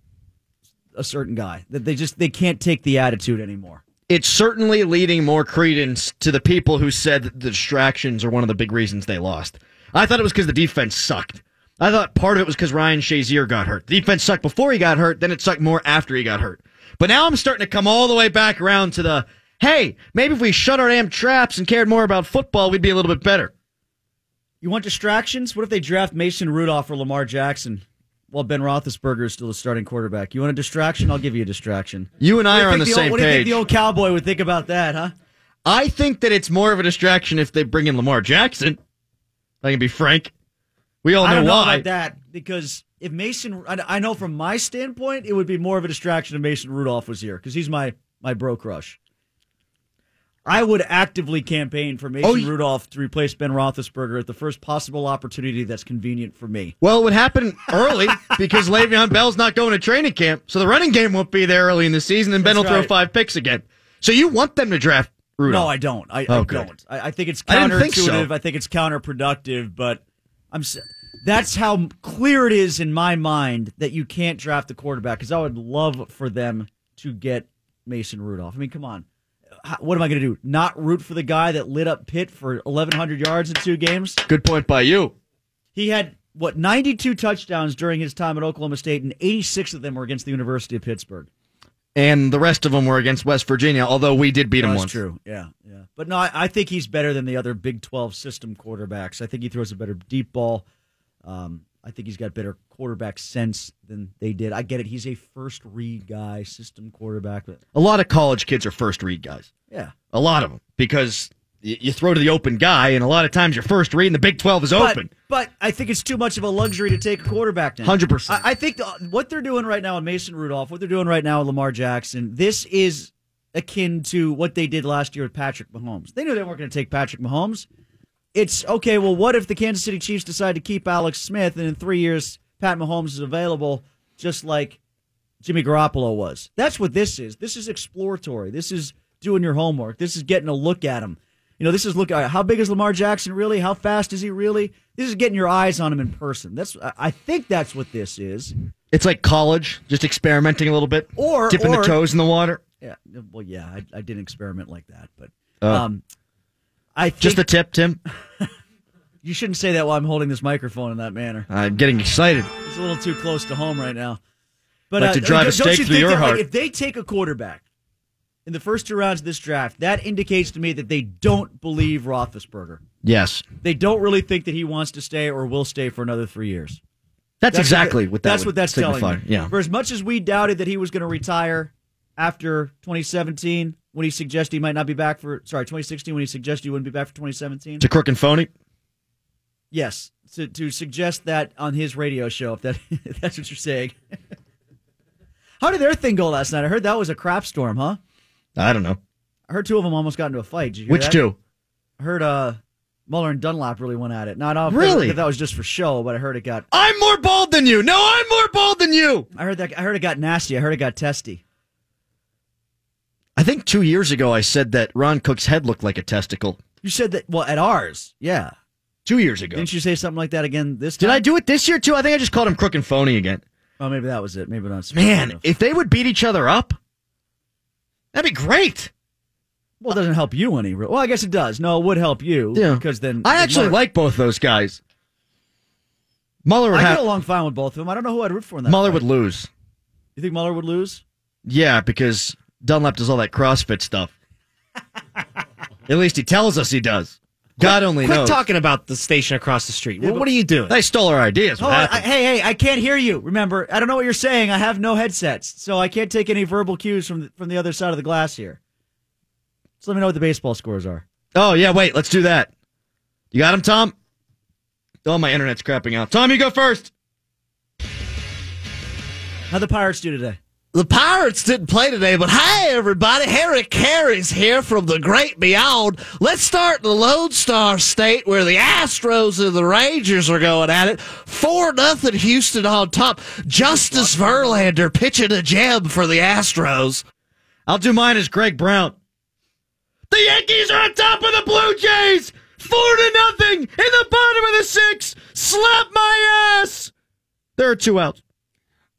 a 0.95 1.03
certain 1.03 1.35
guy. 1.35 1.65
That 1.69 1.85
they 1.85 1.95
just 1.95 2.19
they 2.19 2.29
can't 2.29 2.59
take 2.59 2.83
the 2.83 2.99
attitude 2.99 3.39
anymore. 3.39 3.83
It's 4.09 4.27
certainly 4.27 4.83
leading 4.83 5.23
more 5.23 5.45
credence 5.45 6.13
to 6.21 6.31
the 6.31 6.41
people 6.41 6.79
who 6.79 6.89
said 6.89 7.23
that 7.23 7.33
the 7.39 7.51
distractions 7.51 8.23
are 8.23 8.29
one 8.31 8.43
of 8.43 8.47
the 8.47 8.55
big 8.55 8.71
reasons 8.71 9.05
they 9.05 9.19
lost. 9.19 9.59
I 9.93 10.05
thought 10.05 10.19
it 10.19 10.23
was 10.23 10.31
because 10.31 10.47
the 10.47 10.53
defense 10.53 10.95
sucked. 10.95 11.43
I 11.79 11.91
thought 11.91 12.15
part 12.15 12.37
of 12.37 12.41
it 12.41 12.47
was 12.47 12.55
because 12.55 12.73
Ryan 12.73 12.99
Shazier 12.99 13.47
got 13.47 13.67
hurt. 13.67 13.87
The 13.87 13.99
defense 13.99 14.23
sucked 14.23 14.41
before 14.41 14.71
he 14.71 14.79
got 14.79 14.97
hurt, 14.97 15.19
then 15.19 15.31
it 15.31 15.41
sucked 15.41 15.61
more 15.61 15.81
after 15.85 16.15
he 16.15 16.23
got 16.23 16.41
hurt. 16.41 16.61
But 16.97 17.09
now 17.09 17.25
I'm 17.25 17.35
starting 17.35 17.63
to 17.63 17.69
come 17.69 17.87
all 17.87 18.07
the 18.07 18.15
way 18.15 18.27
back 18.27 18.59
around 18.59 18.91
to 18.93 19.03
the 19.03 19.25
hey, 19.61 19.95
maybe 20.13 20.33
if 20.33 20.41
we 20.41 20.51
shut 20.51 20.79
our 20.79 20.89
damn 20.89 21.09
traps 21.09 21.57
and 21.57 21.67
cared 21.67 21.87
more 21.87 22.03
about 22.03 22.25
football, 22.25 22.71
we'd 22.71 22.81
be 22.81 22.89
a 22.89 22.95
little 22.95 23.13
bit 23.13 23.23
better. 23.23 23.53
You 24.61 24.69
want 24.69 24.83
distractions? 24.83 25.55
What 25.55 25.63
if 25.63 25.69
they 25.69 25.79
draft 25.79 26.13
Mason 26.13 26.49
Rudolph 26.49 26.89
or 26.91 26.97
Lamar 26.97 27.23
Jackson 27.23 27.81
while 28.29 28.43
Ben 28.43 28.61
Roethlisberger 28.61 29.25
is 29.25 29.33
still 29.33 29.47
the 29.47 29.53
starting 29.53 29.85
quarterback? 29.85 30.35
You 30.35 30.41
want 30.41 30.51
a 30.51 30.53
distraction? 30.53 31.09
I'll 31.09 31.17
give 31.17 31.35
you 31.35 31.43
a 31.43 31.45
distraction. 31.45 32.09
You 32.19 32.39
and 32.39 32.47
I 32.47 32.61
are 32.63 32.69
on 32.69 32.79
the 32.79 32.85
think 32.85 32.95
same 32.95 33.11
What 33.11 33.19
do 33.19 33.25
you 33.25 33.31
think 33.31 33.45
the 33.45 33.53
old 33.53 33.69
cowboy 33.69 34.11
would 34.11 34.25
think 34.25 34.41
about 34.41 34.67
that, 34.67 34.95
huh? 34.95 35.09
I 35.65 35.87
think 35.87 36.21
that 36.21 36.31
it's 36.31 36.49
more 36.49 36.71
of 36.73 36.79
a 36.79 36.83
distraction 36.83 37.39
if 37.39 37.51
they 37.51 37.63
bring 37.63 37.87
in 37.87 37.95
Lamar 37.95 38.21
Jackson. 38.21 38.77
I 39.63 39.71
can 39.71 39.79
be 39.79 39.87
frank. 39.87 40.33
We 41.03 41.15
all 41.15 41.25
know 41.25 41.31
I 41.31 41.35
don't 41.35 41.45
know 41.45 41.53
why. 41.53 41.75
about 41.75 41.83
that 41.85 42.31
because 42.31 42.83
if 42.99 43.11
Mason, 43.13 43.63
I, 43.67 43.77
I 43.87 43.99
know 43.99 44.13
from 44.13 44.33
my 44.33 44.57
standpoint, 44.57 45.25
it 45.25 45.33
would 45.33 45.47
be 45.47 45.57
more 45.57 45.77
of 45.77 45.85
a 45.85 45.87
distraction 45.87 46.35
if 46.35 46.41
Mason 46.41 46.69
Rudolph 46.69 47.07
was 47.07 47.21
here 47.21 47.37
because 47.37 47.53
he's 47.53 47.69
my 47.69 47.93
my 48.21 48.33
bro 48.33 48.57
crush. 48.57 48.99
I 50.49 50.63
would 50.63 50.81
actively 50.87 51.41
campaign 51.41 51.97
for 51.97 52.09
Mason 52.09 52.29
Oh, 52.29 52.49
Rudolph 52.49 52.89
to 52.91 52.99
replace 52.99 53.35
Ben 53.35 53.51
Roethlisberger 53.51 54.19
at 54.19 54.27
the 54.27 54.33
first 54.33 54.61
possible 54.61 55.05
opportunity 55.05 55.63
that's 55.63 55.83
convenient 55.83 56.35
for 56.35 56.47
me. 56.47 56.75
Well, 56.81 56.99
it 56.99 57.03
would 57.03 57.13
happen 57.13 57.55
early 57.71 58.07
because 58.37 58.67
Le'Veon 58.67 59.13
Bell's 59.13 59.37
not 59.37 59.55
going 59.55 59.71
to 59.71 59.79
training 59.79 60.13
camp, 60.13 60.43
so 60.47 60.57
the 60.59 60.67
running 60.67 60.91
game 60.91 61.13
won't 61.13 61.31
be 61.31 61.45
there 61.45 61.67
early 61.67 61.85
in 61.85 61.91
the 61.91 62.01
season, 62.01 62.33
and 62.33 62.43
Ben 62.43 62.55
That's 62.55 62.67
will 62.67 62.73
throw 62.79 62.87
five 62.87 63.13
picks 63.13 63.35
again. 63.35 63.61
So 64.01 64.11
you 64.11 64.29
want 64.29 64.55
them 64.55 64.71
to 64.71 64.79
draft 64.79 65.11
Rudolph? 65.37 65.63
No, 65.63 65.69
I 65.69 65.77
don't. 65.77 66.07
I, 66.09 66.25
Oh, 66.27 66.41
I 66.41 66.43
don't. 66.43 66.85
I, 66.89 66.99
I 66.99 67.11
think 67.11 67.29
it's 67.29 67.43
I 67.47 67.67
think 67.69 67.93
counterintuitive. 67.93 68.27
so. 68.27 68.33
I 68.33 68.37
think 68.39 68.55
it's 68.55 68.67
counterproductive. 68.67 69.75
But 69.75 70.03
I'm. 70.51 70.63
That's 71.25 71.55
how 71.55 71.89
clear 72.01 72.47
it 72.47 72.53
is 72.53 72.79
in 72.79 72.93
my 72.93 73.15
mind 73.15 73.73
that 73.77 73.91
you 73.91 74.05
can't 74.05 74.39
draft 74.39 74.71
a 74.71 74.73
quarterback. 74.73 75.19
Because 75.19 75.31
I 75.31 75.39
would 75.39 75.57
love 75.57 76.11
for 76.11 76.29
them 76.29 76.67
to 76.97 77.13
get 77.13 77.47
Mason 77.85 78.21
Rudolph. 78.21 78.55
I 78.55 78.57
mean, 78.57 78.69
come 78.69 78.85
on. 78.85 79.05
What 79.79 79.95
am 79.95 80.01
I 80.01 80.07
going 80.07 80.21
to 80.21 80.27
do? 80.27 80.37
Not 80.43 80.81
root 80.81 81.01
for 81.01 81.13
the 81.13 81.23
guy 81.23 81.51
that 81.53 81.67
lit 81.69 81.87
up 81.87 82.07
Pitt 82.07 82.31
for 82.31 82.61
1,100 82.63 83.19
yards 83.19 83.49
in 83.49 83.55
two 83.55 83.77
games? 83.77 84.15
Good 84.27 84.43
point 84.43 84.67
by 84.67 84.81
you. 84.81 85.15
He 85.71 85.89
had 85.89 86.15
what 86.33 86.57
92 86.57 87.15
touchdowns 87.15 87.75
during 87.75 87.99
his 87.99 88.13
time 88.13 88.37
at 88.37 88.43
Oklahoma 88.43 88.77
State, 88.77 89.03
and 89.03 89.13
86 89.19 89.73
of 89.73 89.81
them 89.81 89.95
were 89.95 90.03
against 90.03 90.25
the 90.25 90.31
University 90.31 90.75
of 90.75 90.81
Pittsburgh. 90.81 91.27
and 91.95 92.31
the 92.31 92.39
rest 92.39 92.65
of 92.65 92.71
them 92.71 92.85
were 92.85 92.97
against 92.97 93.25
West 93.25 93.47
Virginia. 93.47 93.83
Although 93.83 94.15
we 94.15 94.31
did 94.31 94.49
beat 94.49 94.61
them 94.61 94.71
That's 94.71 94.81
once. 94.81 94.91
true. 94.91 95.19
Yeah, 95.25 95.47
yeah. 95.67 95.83
But 95.95 96.07
no, 96.07 96.17
I, 96.17 96.29
I 96.33 96.47
think 96.47 96.69
he's 96.69 96.87
better 96.87 97.13
than 97.13 97.25
the 97.25 97.35
other 97.37 97.53
Big 97.53 97.81
12 97.81 98.15
system 98.15 98.55
quarterbacks. 98.55 99.21
I 99.21 99.25
think 99.25 99.43
he 99.43 99.49
throws 99.49 99.71
a 99.71 99.75
better 99.75 99.93
deep 99.95 100.31
ball. 100.31 100.65
Um, 101.23 101.65
I 101.83 101.91
think 101.91 102.07
he's 102.07 102.17
got 102.17 102.33
better 102.33 102.57
quarterback 102.69 103.17
sense 103.19 103.71
than 103.87 104.11
they 104.19 104.33
did. 104.33 104.51
I 104.51 104.61
get 104.63 104.79
it. 104.79 104.85
He's 104.85 105.07
a 105.07 105.15
first 105.15 105.61
read 105.63 106.07
guy, 106.07 106.43
system 106.43 106.91
quarterback. 106.91 107.45
But 107.45 107.59
A 107.73 107.79
lot 107.79 107.99
of 107.99 108.07
college 108.09 108.45
kids 108.45 108.65
are 108.65 108.71
first 108.71 109.01
read 109.01 109.21
guys. 109.21 109.53
yeah. 109.71 109.91
A 110.11 110.19
lot 110.19 110.43
of 110.43 110.49
them 110.51 110.59
because 110.77 111.29
you 111.61 111.91
throw 111.91 112.13
to 112.13 112.19
the 112.19 112.29
open 112.29 112.57
guy, 112.57 112.89
and 112.89 113.03
a 113.03 113.07
lot 113.07 113.25
of 113.25 113.31
times 113.31 113.55
your 113.55 113.63
first 113.63 113.93
read 113.93 114.07
in 114.07 114.13
the 114.13 114.19
Big 114.19 114.37
Twelve 114.39 114.63
is 114.63 114.71
But, 114.71 114.91
open. 114.91 115.09
but 115.27 115.49
I 115.59 115.71
think 115.71 115.89
it's 115.89 116.01
too 116.03 116.15
much 116.17 116.37
of 116.37 116.43
a 116.45 116.49
luxury 116.49 116.89
to 116.91 116.97
take 116.97 117.19
a 117.25 117.29
quarterback 117.29 117.77
now. 117.79 117.85
100%. 117.85 118.29
I, 118.29 118.51
I 118.51 118.53
think 118.53 118.77
the, 118.77 118.85
what 119.09 119.29
they're 119.29 119.41
doing 119.41 119.65
right 119.65 119.83
now 119.83 119.95
with 119.95 120.05
Mason 120.05 120.35
Rudolph, 120.35 120.71
what 120.71 120.79
they're 120.79 120.87
doing 120.89 121.05
right 121.07 121.23
now 121.23 121.39
with 121.39 121.47
Lamar 121.47 121.71
Jackson, 121.73 122.33
this 122.35 122.63
is 122.65 123.11
akin 123.53 124.03
to 124.03 124.31
what 124.31 124.55
they 124.55 124.67
did 124.67 124.85
last 124.85 125.15
year 125.15 125.25
with 125.25 125.33
Patrick 125.33 125.69
Mahomes. 125.73 126.13
They 126.13 126.23
knew 126.23 126.33
they 126.35 126.43
weren't 126.43 126.59
going 126.59 126.69
to 126.69 126.73
take 126.73 126.89
Patrick 126.91 127.21
Mahomes. 127.21 127.67
It's 128.33 128.63
okay, 128.65 128.97
well, 128.97 129.15
what 129.15 129.35
if 129.35 129.47
the 129.47 129.55
Kansas 129.55 129.83
City 129.83 129.99
Chiefs 129.99 130.23
decide 130.23 130.55
to 130.55 130.61
keep 130.61 130.87
Alex 130.87 131.19
Smith 131.19 131.57
and 131.57 131.65
in 131.67 131.75
three 131.75 131.99
years 131.99 132.39
Pat 132.59 132.77
Mahomes 132.77 133.07
is 133.07 133.19
available 133.19 133.83
just 134.17 134.43
like 134.43 134.79
Jimmy 135.41 135.63
Garoppolo 135.63 136.15
was? 136.15 136.51
That's 136.55 136.79
what 136.79 136.93
this 136.93 137.17
is. 137.19 137.37
This 137.37 137.57
is 137.57 137.67
exploratory. 137.67 138.51
This 138.51 138.71
is 138.71 138.93
doing 139.19 139.41
your 139.43 139.55
homework. 139.55 139.97
This 139.97 140.15
is 140.15 140.23
getting 140.23 140.47
a 140.49 140.53
look 140.53 140.85
at 140.85 141.01
him. 141.03 141.17
You 141.57 141.65
know, 141.65 141.71
this 141.71 141.85
is 141.85 141.95
look 141.95 142.11
at 142.11 142.29
how 142.29 142.43
big 142.43 142.59
is 142.59 142.69
Lamar 142.69 142.93
Jackson 142.93 143.33
really? 143.33 143.59
How 143.59 143.73
fast 143.73 144.13
is 144.13 144.21
he 144.21 144.29
really? 144.29 144.71
This 144.95 145.09
is 145.09 145.15
getting 145.15 145.35
your 145.35 145.47
eyes 145.49 145.79
on 145.81 145.91
him 145.91 145.99
in 145.99 146.11
person. 146.13 146.55
That's 146.55 146.77
I- 146.97 147.11
think 147.11 147.47
that's 147.47 147.73
what 147.75 147.91
this 147.91 148.17
is. 148.19 148.53
It's 148.91 149.05
like 149.05 149.21
college, 149.23 149.81
just 149.89 150.03
experimenting 150.03 150.67
a 150.69 150.71
little 150.73 150.87
bit, 150.87 151.09
Or- 151.15 151.49
dipping 151.49 151.73
or- 151.75 151.81
the 151.81 151.87
toes 151.87 152.11
in 152.13 152.17
the 152.17 152.25
water. 152.25 152.61
Yeah. 152.81 152.95
Well, 153.31 153.41
yeah, 153.43 153.65
I, 153.65 153.85
I 153.93 154.01
did 154.01 154.17
experiment 154.19 154.69
like 154.69 154.87
that, 154.87 155.09
but 155.17 155.31
Oh. 155.61 155.69
um, 155.73 156.03
I 156.99 157.09
think 157.11 157.21
Just 157.21 157.39
a 157.39 157.45
tip, 157.45 157.71
Tim. 157.71 158.01
you 159.21 159.33
shouldn't 159.33 159.55
say 159.55 159.73
that 159.73 159.87
while 159.87 159.95
I'm 159.95 160.03
holding 160.03 160.27
this 160.27 160.41
microphone 160.41 160.91
in 160.91 160.97
that 160.97 161.13
manner. 161.13 161.45
I'm 161.49 161.77
getting 161.77 161.99
excited. 161.99 162.43
It's 162.67 162.77
a 162.77 162.81
little 162.81 162.97
too 162.97 163.15
close 163.15 163.45
to 163.45 163.55
home 163.55 163.79
right 163.79 163.95
now. 163.95 164.19
But 164.89 165.01
Like 165.03 165.11
uh, 165.11 165.13
to 165.13 165.21
drive 165.21 165.47
a 165.47 165.51
don't 165.51 165.67
you 165.67 165.73
stake 165.75 165.87
through 165.87 165.95
your 165.97 166.09
that, 166.09 166.15
like, 166.15 166.23
heart. 166.23 166.39
if 166.39 166.51
they 166.51 166.69
take 166.69 166.97
a 166.97 167.03
quarterback 167.03 167.63
in 168.45 168.51
the 168.51 168.59
first 168.59 168.87
two 168.87 168.95
rounds 168.95 169.21
of 169.21 169.25
this 169.25 169.39
draft, 169.39 169.79
that 169.79 170.05
indicates 170.05 170.51
to 170.51 170.59
me 170.59 170.73
that 170.73 170.89
they 170.89 171.01
don't 171.01 171.61
believe 171.61 172.01
Roethlisberger. 172.01 172.79
Yes, 173.01 173.43
They 173.61 173.73
don't 173.73 174.01
really 174.01 174.21
think 174.21 174.43
that 174.43 174.53
he 174.53 174.65
wants 174.65 174.91
to 174.91 175.01
stay 175.01 175.29
or 175.29 175.45
will 175.45 175.63
stay 175.63 175.87
for 175.89 176.01
another 176.01 176.25
three 176.25 176.49
years. 176.49 176.81
that's, 177.39 177.57
exactly 177.57 178.09
what, 178.09 178.23
that 178.23 178.29
that's 178.29 178.45
what 178.45 178.55
that's 178.55 178.73
signify. 178.73 178.99
telling 178.99 179.19
me. 179.19 179.25
Yeah, 179.27 179.47
For 179.47 179.57
as 179.59 179.69
much 179.69 179.91
as 179.91 180.03
we 180.03 180.19
doubted 180.19 180.57
that 180.57 180.67
he 180.67 180.75
was 180.75 180.91
going 180.91 181.01
to 181.01 181.07
retire 181.07 181.73
after 182.19 182.67
2017, 182.83 183.75
when 183.93 184.03
he 184.03 184.09
suggested 184.11 184.55
he 184.57 184.59
might 184.59 184.75
not 184.75 184.85
be 184.85 184.93
back 184.93 185.19
for 185.19 185.41
sorry 185.45 185.65
2016, 185.65 186.13
when 186.13 186.21
he 186.21 186.27
suggested 186.27 186.65
he 186.65 186.69
wouldn't 186.69 186.85
be 186.85 186.91
back 186.91 187.07
for 187.07 187.15
2017. 187.15 187.75
it's 187.77 187.85
a 187.85 187.89
crook 187.89 188.07
and 188.07 188.19
phony. 188.19 188.49
Yes, 189.71 190.11
to, 190.33 190.47
to 190.47 190.69
suggest 190.69 191.25
that 191.25 191.53
on 191.57 191.73
his 191.73 191.95
radio 191.95 192.27
show, 192.29 192.53
if 192.53 192.61
that 192.61 192.77
if 193.05 193.19
that's 193.19 193.37
what 193.37 193.49
you're 193.49 193.57
saying. 193.57 193.93
How 195.61 195.71
did 195.71 195.81
their 195.81 195.93
thing 195.93 196.15
go 196.15 196.29
last 196.29 196.51
night? 196.51 196.63
I 196.63 196.67
heard 196.67 196.83
that 196.83 196.97
was 196.97 197.09
a 197.09 197.15
crap 197.15 197.45
storm, 197.45 197.77
huh? 197.77 197.97
I 198.55 198.71
don't 198.73 198.83
know 198.83 198.97
I 199.47 199.53
heard 199.53 199.65
two 199.65 199.77
of 199.77 199.83
them 199.83 199.93
almost 199.93 200.17
got 200.17 200.27
into 200.27 200.39
a 200.39 200.43
fight. 200.43 200.73
Did 200.73 200.79
you 200.81 200.85
hear 200.85 200.91
which 200.93 201.05
that? 201.05 201.11
two. 201.11 201.35
I 201.99 202.03
heard 202.03 202.21
uh, 202.21 202.53
Mueller 203.07 203.31
and 203.31 203.41
Dunlap 203.41 203.79
really 203.81 203.95
went 203.95 204.13
at 204.13 204.27
it. 204.27 204.37
Not 204.37 204.55
off 204.57 204.73
Really? 204.73 205.07
that, 205.07 205.15
that 205.17 205.25
was 205.25 205.37
just 205.37 205.55
for 205.55 205.63
show, 205.63 206.01
but 206.03 206.15
I 206.15 206.17
heard 206.19 206.37
it 206.37 206.41
got. 206.41 206.65
I'm 206.71 206.97
more 206.99 207.17
bald 207.17 207.51
than 207.51 207.65
you. 207.65 207.81
No, 207.83 207.95
I'm 207.97 208.25
more 208.29 208.47
bald 208.53 208.79
than 208.79 208.93
you. 208.93 209.27
I 209.35 209.43
heard 209.43 209.57
that. 209.57 209.77
I 209.77 209.81
heard 209.81 209.95
it 209.95 209.99
got 209.99 210.17
nasty. 210.19 210.57
I 210.57 210.61
heard 210.61 210.73
it 210.73 210.77
got 210.77 210.95
testy. 210.95 211.45
I 213.39 213.43
think 213.43 213.63
two 213.63 213.83
years 213.83 214.11
ago 214.11 214.33
I 214.33 214.41
said 214.41 214.73
that 214.73 214.91
Ron 214.93 215.21
Cook's 215.21 215.45
head 215.45 215.65
looked 215.65 215.81
like 215.81 215.97
a 215.97 216.01
testicle. 216.03 216.59
You 216.81 216.89
said 216.89 217.11
that. 217.11 217.29
Well, 217.29 217.43
at 217.43 217.57
ours, 217.57 218.13
yeah. 218.19 218.51
Two 219.05 219.19
years 219.19 219.41
ago. 219.41 219.55
Didn't 219.55 219.71
you 219.71 219.79
say 219.79 219.95
something 219.95 220.17
like 220.17 220.31
that 220.31 220.43
again 220.43 220.77
this 220.77 220.97
time? 220.97 221.07
Did? 221.07 221.13
I 221.13 221.19
do 221.19 221.37
it 221.37 221.45
this 221.47 221.65
year 221.69 221.79
too? 221.79 221.95
I 221.95 222.01
think 222.01 222.15
I 222.15 222.17
just 222.17 222.33
called 222.33 222.49
him 222.49 222.55
crook 222.55 222.75
and 222.75 222.85
phony 222.85 223.15
again. 223.15 223.41
Oh, 223.79 223.87
maybe 223.89 224.07
that 224.07 224.21
was 224.21 224.35
it. 224.35 224.49
Maybe 224.49 224.67
not. 224.67 224.93
Man, 224.93 225.39
if 225.41 225.57
they 225.57 225.71
would 225.71 225.89
beat 225.89 226.05
each 226.05 226.25
other 226.25 226.49
up, 226.49 226.73
that'd 228.11 228.29
be 228.29 228.35
great. 228.35 228.91
well, 229.79 229.93
it 229.93 229.95
doesn't 229.95 230.15
help 230.15 230.33
you 230.33 230.57
any. 230.57 230.75
Well, 230.75 230.95
I 230.97 231.07
guess 231.07 231.23
it 231.23 231.31
does. 231.31 231.61
No, 231.61 231.79
it 231.79 231.85
would 231.85 231.95
help 231.97 232.21
you. 232.21 232.53
Yeah. 232.57 232.73
because 232.75 232.99
then 232.99 233.21
I 233.23 233.37
actually 233.37 233.67
Mueller- 233.67 233.71
like 233.73 233.93
both 233.93 234.17
those 234.17 234.37
guys. 234.37 234.81
Mueller 236.43 236.71
would 236.71 236.79
I 236.81 236.83
have 236.83 236.97
get 236.97 237.03
along 237.05 237.21
fine 237.21 237.45
with 237.45 237.55
both 237.55 237.73
of 237.73 237.75
them. 237.77 237.87
I 237.89 237.93
don't 237.93 238.03
know 238.03 238.11
who 238.13 238.21
I'd 238.23 238.33
root 238.33 238.43
for 238.43 238.57
in 238.57 238.65
that. 238.65 238.69
Mueller 238.69 238.89
fight. 238.89 238.95
would 238.95 239.03
lose. 239.03 239.47
You 240.15 240.21
think 240.21 240.33
Mueller 240.33 240.51
would 240.53 240.65
lose? 240.65 241.05
Yeah, 241.45 241.79
because 241.79 242.35
Dunlap 242.63 242.95
does 242.97 243.09
all 243.09 243.17
that 243.17 243.31
CrossFit 243.31 243.81
stuff. 243.81 244.11
At 245.15 245.97
least 245.97 246.17
he 246.17 246.23
tells 246.23 246.57
us 246.57 246.69
he 246.69 246.79
does. 246.79 247.19
God 247.59 247.83
only 247.83 248.03
knows. 248.05 248.07
Quit 248.09 248.19
knows. 248.21 248.29
talking 248.29 248.55
about 248.55 248.87
the 248.87 248.95
station 248.95 249.35
across 249.35 249.65
the 249.67 249.73
street. 249.73 250.01
what, 250.01 250.13
what 250.15 250.27
are 250.27 250.31
you 250.31 250.43
doing? 250.45 250.69
They 250.69 250.81
stole 250.81 251.07
our 251.09 251.19
ideas. 251.19 251.59
What 251.61 251.71
Oh, 251.71 251.73
I, 251.73 251.81
happened? 251.81 252.05
hey, 252.05 252.23
hey! 252.37 252.41
I 252.43 252.53
can't 252.53 252.79
hear 252.79 252.95
you. 252.95 253.19
Remember, 253.19 253.67
I 253.73 253.79
don't 253.79 253.87
know 253.89 253.95
what 253.97 254.05
you're 254.05 254.13
saying. 254.13 254.49
I 254.49 254.57
have 254.57 254.79
no 254.79 254.95
headsets, 254.95 255.61
so 255.61 255.77
I 255.77 255.89
can't 255.89 256.09
take 256.11 256.29
any 256.29 256.45
verbal 256.45 256.77
cues 256.77 257.05
from 257.07 257.21
the, 257.21 257.31
from 257.35 257.49
the 257.49 257.57
other 257.57 257.73
side 257.73 257.89
of 257.91 257.97
the 257.97 258.03
glass 258.03 258.35
here. 258.37 258.61
So 259.79 259.91
let 259.91 259.95
me 259.95 259.99
know 259.99 260.05
what 260.07 260.13
the 260.15 260.21
baseball 260.21 260.53
scores 260.55 260.85
are. 260.85 261.05
oh 261.35 261.53
yeah, 261.53 261.71
wait. 261.71 261.95
Let's 261.95 262.09
do 262.09 262.21
that. 262.21 262.53
You 263.31 263.39
got 263.39 263.53
him, 263.53 263.61
Tom? 263.61 263.93
Oh, 265.05 265.17
my 265.17 265.33
internet's 265.33 265.61
crapping 265.61 265.95
out. 265.97 266.11
Tom, 266.11 266.29
you 266.31 266.37
go 266.37 266.49
first. 266.51 266.93
How 269.49 269.59
the 269.59 269.67
Pirates 269.67 269.99
do 270.01 270.11
today? 270.11 270.39
The 270.71 270.85
Pirates 270.85 271.43
didn't 271.43 271.65
play 271.65 271.89
today, 271.89 272.15
but 272.15 272.29
hey, 272.29 272.67
everybody, 272.69 273.27
Harry 273.27 273.63
Caray's 273.63 274.29
here 274.29 274.61
from 274.61 274.85
the 274.85 274.99
great 274.99 275.39
beyond. 275.39 275.99
Let's 276.19 276.43
start 276.43 276.77
in 276.77 276.83
the 276.83 276.95
Lone 276.95 277.31
Star 277.31 277.79
State 277.79 278.27
where 278.27 278.45
the 278.45 278.57
Astros 278.57 279.43
and 279.43 279.55
the 279.55 279.65
Rangers 279.65 280.29
are 280.29 280.37
going 280.37 280.69
at 280.69 280.87
it. 280.87 281.01
4 281.01 281.73
nothing 281.73 282.13
Houston 282.13 282.67
on 282.67 282.91
top. 282.91 283.19
Justin 283.47 284.03
Verlander 284.03 284.93
pitching 284.93 285.31
a 285.31 285.41
gem 285.41 285.85
for 285.85 286.05
the 286.05 286.19
Astros. 286.19 287.03
I'll 287.65 287.79
do 287.79 287.91
mine 287.91 288.17
as 288.17 288.27
Greg 288.27 288.55
Brown. 288.55 288.95
The 290.11 290.21
Yankees 290.23 290.69
are 290.69 290.81
on 290.83 290.93
top 290.93 291.23
of 291.23 291.31
the 291.31 291.43
Blue 291.47 291.75
Jays, 291.77 292.31
four 292.59 292.95
to 292.95 293.11
nothing 293.13 293.61
in 293.61 293.67
the 293.67 294.07
bottom 294.09 294.43
of 294.43 294.57
the 294.59 294.63
six. 294.63 295.15
Slap 295.33 295.87
my 295.91 296.59
ass. 296.61 296.91
There 297.57 297.69
are 297.71 297.75
two 297.75 297.99
outs. 297.99 298.21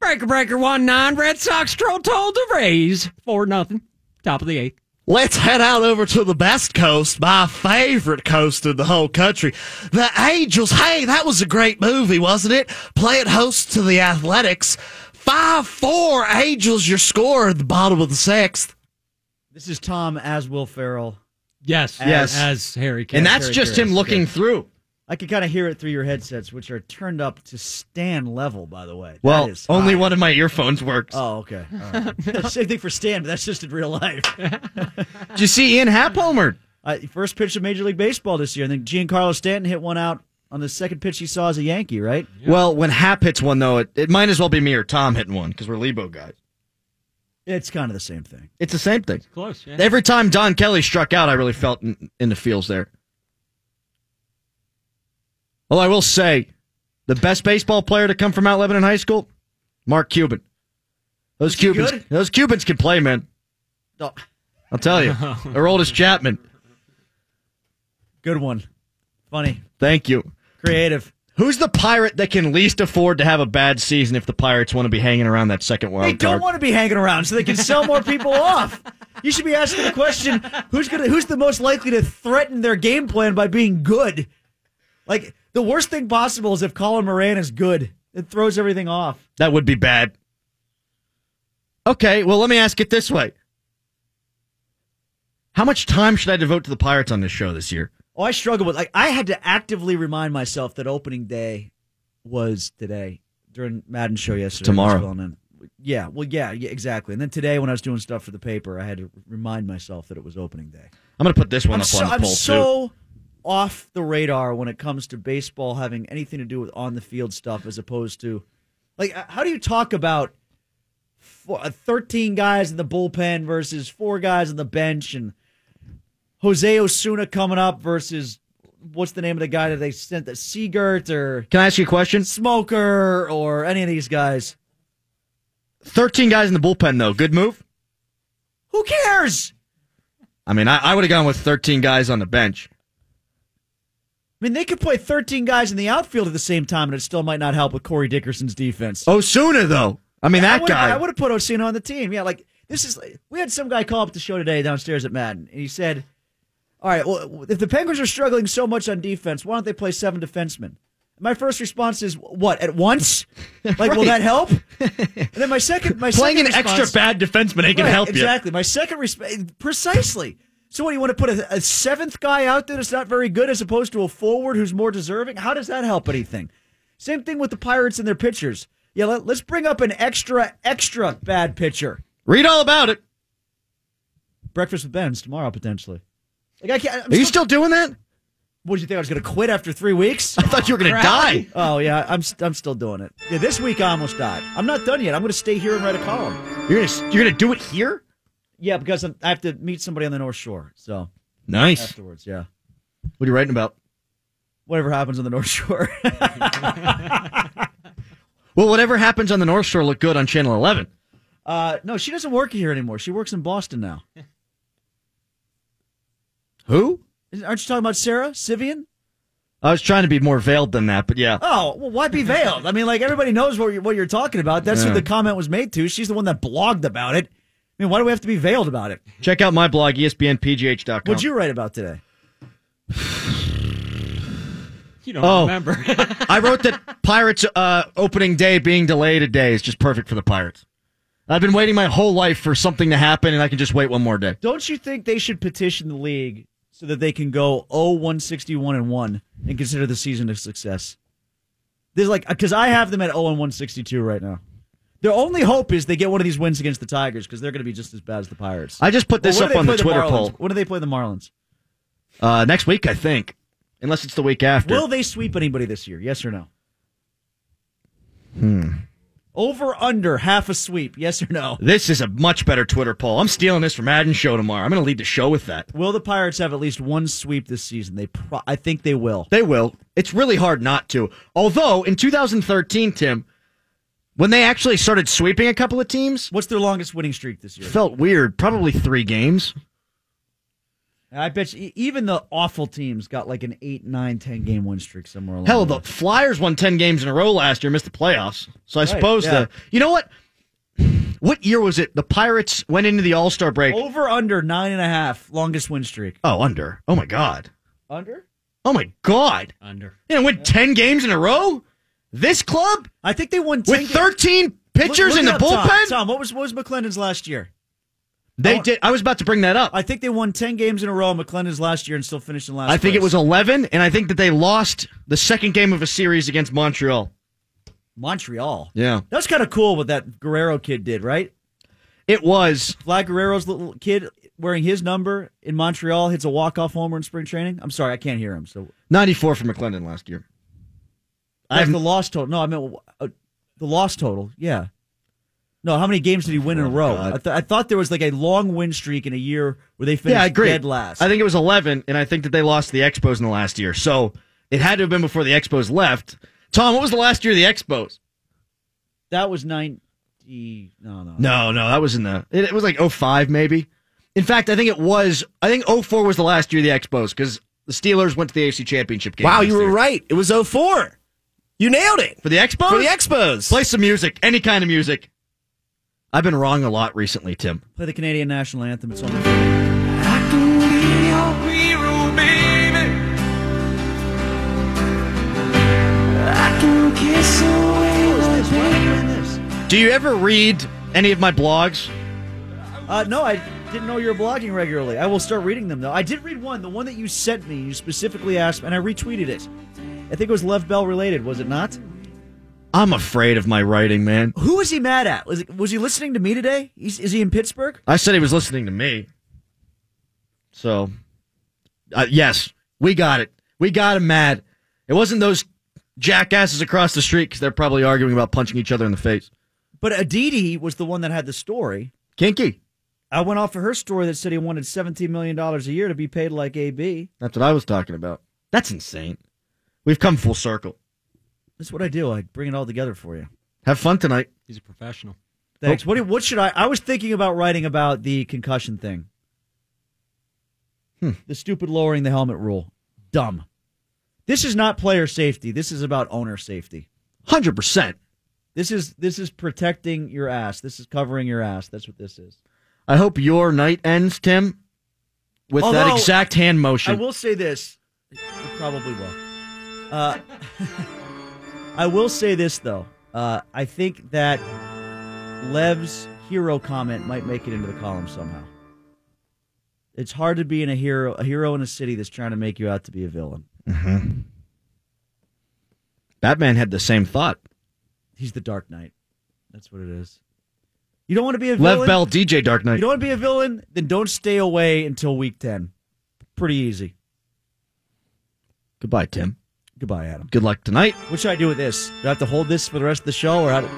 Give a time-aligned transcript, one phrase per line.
[0.01, 1.15] Breaker Breaker one nine.
[1.15, 3.81] Red Sox troll told the Rays four nothing.
[4.23, 4.79] Top of the eighth.
[5.07, 9.53] Let's head out over to the best coast, my favorite coast in the whole country.
[9.91, 10.71] The Angels.
[10.71, 12.69] Hey, that was a great movie, wasn't it?
[12.95, 14.75] Playing host to the Athletics.
[15.13, 18.75] 5 4 Angels, your score at the bottom of the sixth.
[19.51, 21.17] This is Tom as Will Ferrell.
[21.63, 22.35] Yes, Yes.
[22.35, 23.05] as Harry.
[23.05, 23.17] Caray.
[23.19, 23.89] And that's very just curious.
[23.91, 24.31] him looking Okay.
[24.31, 24.67] through.
[25.11, 28.33] I can kind of hear it through your headsets, which are turned up to stand
[28.33, 28.65] level.
[28.65, 31.13] By the way, Well, is only one of my earphones works.
[31.17, 31.65] Oh, okay.
[31.73, 32.45] All right.
[32.49, 34.23] Same thing for Stan, but that's just in real life.
[34.37, 36.59] Did you see Ian Happ homered?
[36.81, 39.97] Uh, first pitch of Major League Baseball this year, and then Giancarlo Stanton hit one
[39.97, 42.25] out on the second pitch he saw as a Yankee, right?
[42.47, 45.15] Well, when Happ hits one, though, it, it might as well be me or Tom
[45.15, 46.35] hitting one because we're Lebo guys.
[47.45, 48.49] It's kind of the same thing.
[48.59, 49.21] It's the same thing.
[49.33, 49.67] close.
[49.67, 49.75] Yeah.
[49.77, 52.89] Every time Don Kelly struck out, I really felt in, in the feels there.
[55.71, 56.49] Well, I will say,
[57.07, 59.29] the best baseball player to come from Mount Lebanon High School,
[59.85, 60.41] Mark Cuban.
[61.37, 62.05] Those Cubans, good?
[62.09, 63.25] those Cubans can play, man.
[64.01, 64.11] Oh,
[64.69, 65.13] I'll tell you.
[65.45, 66.39] They're Chapman.
[68.21, 68.67] good one.
[69.29, 69.61] Funny.
[69.79, 70.29] Thank you.
[70.61, 71.13] Creative.
[71.37, 74.73] Who's the pirate that can least afford to have a bad season if the Pirates
[74.73, 76.41] want to be hanging around that second wild They don't card?
[76.41, 78.83] want to be hanging around so they can sell more people off.
[79.23, 81.07] You should be asking the question: Who's gonna?
[81.07, 84.27] Who's the most likely to threaten their game plan by being good?
[85.07, 87.91] Like the worst thing possible is if Colin Moran is good.
[88.13, 89.29] It throws everything off.
[89.37, 90.17] that would be bad.
[91.87, 93.31] Okay, well, let me ask it this way.
[95.53, 97.91] How much time should I devote to the Pirates on this show this year?
[98.15, 101.71] Oh, I struggle with like I had to actively remind myself that opening day
[102.23, 104.65] was today during Madden show yesterday.
[104.65, 105.01] Tomorrow.
[105.01, 105.37] Well, and then-
[105.81, 107.13] Yeah, well, yeah, yeah, exactly.
[107.13, 109.67] And then today, when I was doing stuff for the paper, I had to remind
[109.67, 110.89] myself that it was opening day.
[111.19, 112.35] I'm going to put this one I'm up so, on the I'm poll,
[112.87, 112.93] too.
[113.43, 117.01] Off the radar when it comes to baseball having anything to do with on the
[117.01, 118.43] field stuff, as opposed to
[118.97, 120.33] like uh, how do you talk about
[121.17, 125.33] four, uh, 13 guys in the bullpen versus four guys on the bench and
[126.39, 128.39] Jose Osuna coming up versus
[128.93, 131.77] what's the name of the guy that they sent the Seagert or Can I ask
[131.77, 132.25] you a question?
[132.25, 134.55] Smoker or any of these guys?
[135.83, 137.13] 13 guys in the bullpen, though.
[137.13, 137.63] Good move?
[138.69, 139.53] Who cares?
[140.45, 142.69] I mean, I, I would have gone with 13 guys on the bench.
[144.41, 146.95] I mean, they could play 13 guys in the outfield at the same time, and
[146.95, 149.03] it still might not help with Corey Dickerson's defense.
[149.07, 149.99] Oh, Osuna, though.
[150.23, 150.89] I mean, that I guy.
[150.89, 152.11] I would have put Osuna on the team.
[152.11, 152.97] Yeah, like this is.
[153.29, 156.05] We had some guy call up the show today downstairs at Madden, and he said,
[156.79, 159.73] "All right, well, if the Penguins are struggling so much on defense, why don't they
[159.73, 160.75] play seven defensemen?"
[161.19, 163.25] My first response is, "What at once?
[163.77, 167.63] Like, will that help?" and then my second, my Playing an second extra bad defenseman
[167.65, 168.13] ain't to Right, help you.
[168.13, 168.49] exactly.
[168.51, 170.37] My second response, precisely.
[170.73, 173.07] So, what do you want to put a, a seventh guy out there that's not
[173.07, 175.35] very good, as opposed to a forward who's more deserving?
[175.35, 176.49] How does that help anything?
[176.97, 178.67] Same thing with the Pirates and their pitchers.
[178.93, 181.99] Yeah, let, let's bring up an extra, extra bad pitcher.
[182.25, 183.03] Read all about it.
[184.53, 185.99] Breakfast with Benz tomorrow potentially.
[186.61, 187.05] Like I can't.
[187.05, 187.93] I'm Are you still doing that?
[188.63, 190.37] What did you think I was going to quit after three weeks?
[190.37, 191.47] I thought you were going to die.
[191.53, 193.11] oh yeah, I'm I'm still doing it.
[193.29, 194.43] Yeah, this week I almost died.
[194.55, 195.15] I'm not done yet.
[195.15, 196.33] I'm going to stay here and write a column.
[196.69, 198.03] You're going to you're going to do it here?
[198.63, 200.71] Yeah, because I'm, I have to meet somebody on the North Shore.
[200.75, 201.09] So
[201.47, 201.81] Nice.
[201.83, 202.43] afterwards, yeah.
[203.17, 203.75] What are you writing about?
[204.67, 205.89] Whatever happens on the North Shore.
[208.53, 210.87] Well, whatever happens on the North Shore looked good on Channel 11.
[211.45, 212.99] Uh, no, she doesn't work here anymore.
[212.99, 214.03] She works in Boston now.
[216.65, 216.99] Who?
[217.45, 218.85] Aren't you talking about Sarah Sivian?
[219.63, 221.37] I was trying to be more veiled than that, but yeah.
[221.41, 222.65] Oh, well, why be veiled?
[222.65, 224.65] I mean, like everybody knows what you're, what you're talking about.
[224.65, 224.89] That's Yeah.
[224.89, 225.87] who the comment was made to.
[225.87, 227.29] She's the one that blogged about it.
[227.81, 229.01] I mean, why do we have to be veiled about it?
[229.21, 231.01] Check out my blog, espnpgh.com.
[231.07, 231.99] What'd you write about today?
[235.03, 235.41] You don't Oh.
[235.47, 235.75] remember.
[236.29, 240.13] I wrote that Pirates uh, opening day being delayed a day is just perfect for
[240.13, 240.63] the Pirates.
[241.27, 243.89] I've been waiting my whole life for something to happen, and I can just wait
[243.89, 244.37] one more day.
[244.41, 248.75] Don't you think they should petition the league so that they can go 0 161
[248.75, 250.97] and 1 and consider the season a success?
[251.95, 254.39] There's like because I have them at 0 162 right now.
[255.01, 257.51] Their only hope is they get one of these wins against the Tigers because they're
[257.51, 258.79] going to be just as bad as the Pirates.
[258.81, 260.09] I just put this Well, up on the Twitter Marlins?
[260.09, 260.29] poll.
[260.37, 261.31] When do they play the Marlins?
[262.19, 263.35] Uh, next week, I think.
[263.81, 264.75] Unless it's the week after.
[264.75, 265.99] Will they sweep anybody this year?
[265.99, 266.47] Yes or no?
[268.37, 268.69] Hmm.
[269.33, 270.97] Over under half a sweep?
[270.97, 271.57] Yes or no?
[271.61, 273.19] This is a much better Twitter poll.
[273.19, 274.63] I'm stealing this from Madden Show tomorrow.
[274.65, 275.73] I'm going to lead the show with that.
[275.73, 277.95] Will the Pirates have at least one sweep this season?
[277.95, 279.27] They, pro- I think they will.
[279.31, 279.73] They will.
[279.95, 281.09] It's really hard not to.
[281.33, 283.25] Although, in 2013, Tim,
[284.21, 287.57] when they actually started sweeping a couple of teams, What's their longest winning streak this
[287.57, 287.67] year?
[287.67, 288.37] felt weird.
[288.37, 289.55] Probably three games.
[291.11, 294.79] I bet you, even the awful teams got like an eight, nine, ten game win
[294.79, 295.47] streak somewhere along.
[295.47, 295.85] Hell, the the way.
[295.85, 298.47] Flyers won 10 games in a row last year, missed the playoffs.
[298.67, 299.31] So I suppose yeah.
[299.31, 299.49] the.
[299.71, 300.07] You know what?
[301.19, 301.95] What year was it?
[301.95, 303.73] The Pirates went into the All Star break.
[303.73, 306.19] over under nine and a half longest win streak.
[306.23, 306.81] Oh, under.
[306.87, 307.49] Oh, my God.
[307.89, 308.27] Under?
[308.65, 309.55] Oh, my God.
[309.59, 309.97] Under.
[310.09, 311.63] You know, win 10 games in a row?
[312.13, 312.87] This club?
[313.03, 315.89] I think they won 10 With 13 Look- pitchers in the up, bullpen?
[315.89, 317.49] Tom, what was what was McClendon's last year?
[318.37, 318.61] They Oh.
[318.63, 318.79] did.
[318.81, 319.71] I was about to bring that up.
[319.73, 321.13] I think they won ten games in a row.
[321.13, 322.71] McClendon's last year and still finished in last.
[322.71, 325.81] I think it was 11, and I think that they lost the second game of
[325.81, 327.11] a series against Montreal.
[327.97, 328.71] Montreal.
[328.73, 329.01] Yeah.
[329.09, 331.31] That's kind of cool what that Guerrero kid did, right?
[332.07, 332.75] It was.
[332.85, 337.25] Vlad Guerrero's little kid wearing his number in Montreal hits a walk-off homer in spring
[337.25, 337.59] training.
[337.61, 338.47] I'm sorry, I can't hear him.
[338.47, 340.25] So 94 for McClendon last year.
[341.51, 342.27] That's I've- the loss total.
[342.27, 343.07] No, I meant uh,
[343.57, 344.31] the loss total.
[344.37, 344.67] Yeah.
[345.63, 346.97] No, how many games did he win in a row?
[346.97, 349.59] Oh, I, th- I thought there was like a long win streak in a year
[349.77, 350.47] where they finished Yeah, I agree.
[350.49, 351.03] dead last.
[351.03, 353.25] I think it was 11, and I think that they lost to the Expos in
[353.25, 353.75] the last year.
[353.75, 354.11] So
[354.49, 356.17] it had to have been before the Expos left.
[356.51, 357.99] Tom, what was the last year of the Expos?
[359.11, 359.79] that was ninety.
[360.81, 362.25] No, no, No, no, that was in the.
[362.31, 363.67] It, it was like 05 maybe.
[364.15, 365.23] In fact, I think it was.
[365.43, 368.33] I think 04 was the last year of the Expos because the Steelers went to
[368.33, 369.25] the AFC Championship game.
[369.25, 369.71] Wow, you were year.
[369.71, 370.03] right.
[370.09, 370.97] It was 04.
[371.61, 372.19] You nailed it.
[372.23, 372.69] For the Expos?
[372.69, 373.47] For the Expos.
[373.47, 375.11] Play some music, any kind of music.
[376.11, 377.61] I've been wrong a lot recently, Tim.
[377.75, 378.91] Play the Canadian national anthem.
[378.91, 379.19] It's on the.
[379.19, 380.65] I can be
[381.05, 382.89] your hero, baby.
[386.31, 387.99] I can kiss away.
[389.67, 390.65] Do you ever read
[390.95, 391.91] any of my blogs?
[392.89, 393.35] Uh, no, I
[393.71, 394.97] didn't know you were blogging regularly.
[394.97, 395.91] I will start reading them though.
[395.91, 397.57] I did read one, the one that you sent me.
[397.57, 399.47] You specifically asked, and I retweeted it.
[400.11, 401.77] I think it was Lev Bell related, was it not?
[402.73, 404.33] I'm afraid of my writing, man.
[404.37, 405.25] Who was he mad at?
[405.25, 406.71] Was it, was he listening to me today?
[406.75, 407.79] He's, is he in Pittsburgh?
[407.87, 409.07] I said he was listening to me.
[410.51, 410.89] So,
[411.93, 413.31] uh, yes, we got it.
[413.57, 414.43] We got him mad.
[414.87, 415.45] It wasn't those
[415.97, 419.31] jackasses across the street because they're probably arguing about punching each other in the face.
[419.79, 421.93] But Aditi was the one that had the story.
[422.17, 422.61] Kinky.
[423.11, 425.95] I went off of her story that said he wanted $17 million a year to
[425.95, 427.09] be paid like AB.
[427.19, 428.21] That's what I was talking about.
[428.51, 429.17] That's insane.
[429.85, 430.77] We've come full circle.
[431.57, 432.11] That's what I do.
[432.11, 433.27] I bring it all together for you.
[433.65, 434.29] Have fun tonight.
[434.47, 435.15] He's a professional.
[435.61, 435.85] Thanks.
[435.85, 436.51] What, what should I?
[436.55, 439.05] I was thinking about writing about the concussion thing.
[440.99, 441.11] Hmm.
[441.27, 442.71] The stupid lowering the helmet rule.
[443.11, 443.45] Dumb.
[444.25, 445.51] This is not player safety.
[445.51, 446.89] This is about owner safety.
[447.27, 447.95] 100%.
[448.53, 450.61] This is this is protecting your ass.
[450.61, 451.67] This is covering your ass.
[451.67, 452.37] That's what this is.
[452.87, 454.59] I hope your night ends, Tim,
[455.49, 456.95] with that exact hand motion.
[456.95, 457.77] I will say this.
[458.11, 458.19] It
[458.57, 459.30] probably will.
[459.91, 460.17] Uh,
[461.77, 462.85] I will say this though.
[463.13, 464.39] Uh, I think that
[465.51, 468.43] Lev's hero comment might make it into the column somehow.
[469.93, 472.37] It's hard to be in a hero, a hero in a city that's trying to
[472.37, 473.43] make you out to be a villain.
[476.21, 477.39] Batman had the same thought.
[478.15, 478.93] He's the Dark Knight.
[479.51, 480.19] That's what it is.
[481.07, 481.79] You don't want to be a villain.
[481.79, 482.75] Lev Bell, DJ Dark Knight.
[482.75, 485.71] You don't want to be a villain, then don't stay away until week ten.
[486.35, 486.95] Pretty easy.
[488.79, 489.35] Goodbye, Tim.
[489.81, 490.27] Goodbye, Adam.
[490.29, 490.93] Good luck tonight.
[491.09, 491.89] What should I do with this?
[491.89, 493.61] Do I have to hold this for the rest of the show, or how?
[493.61, 493.69] Do,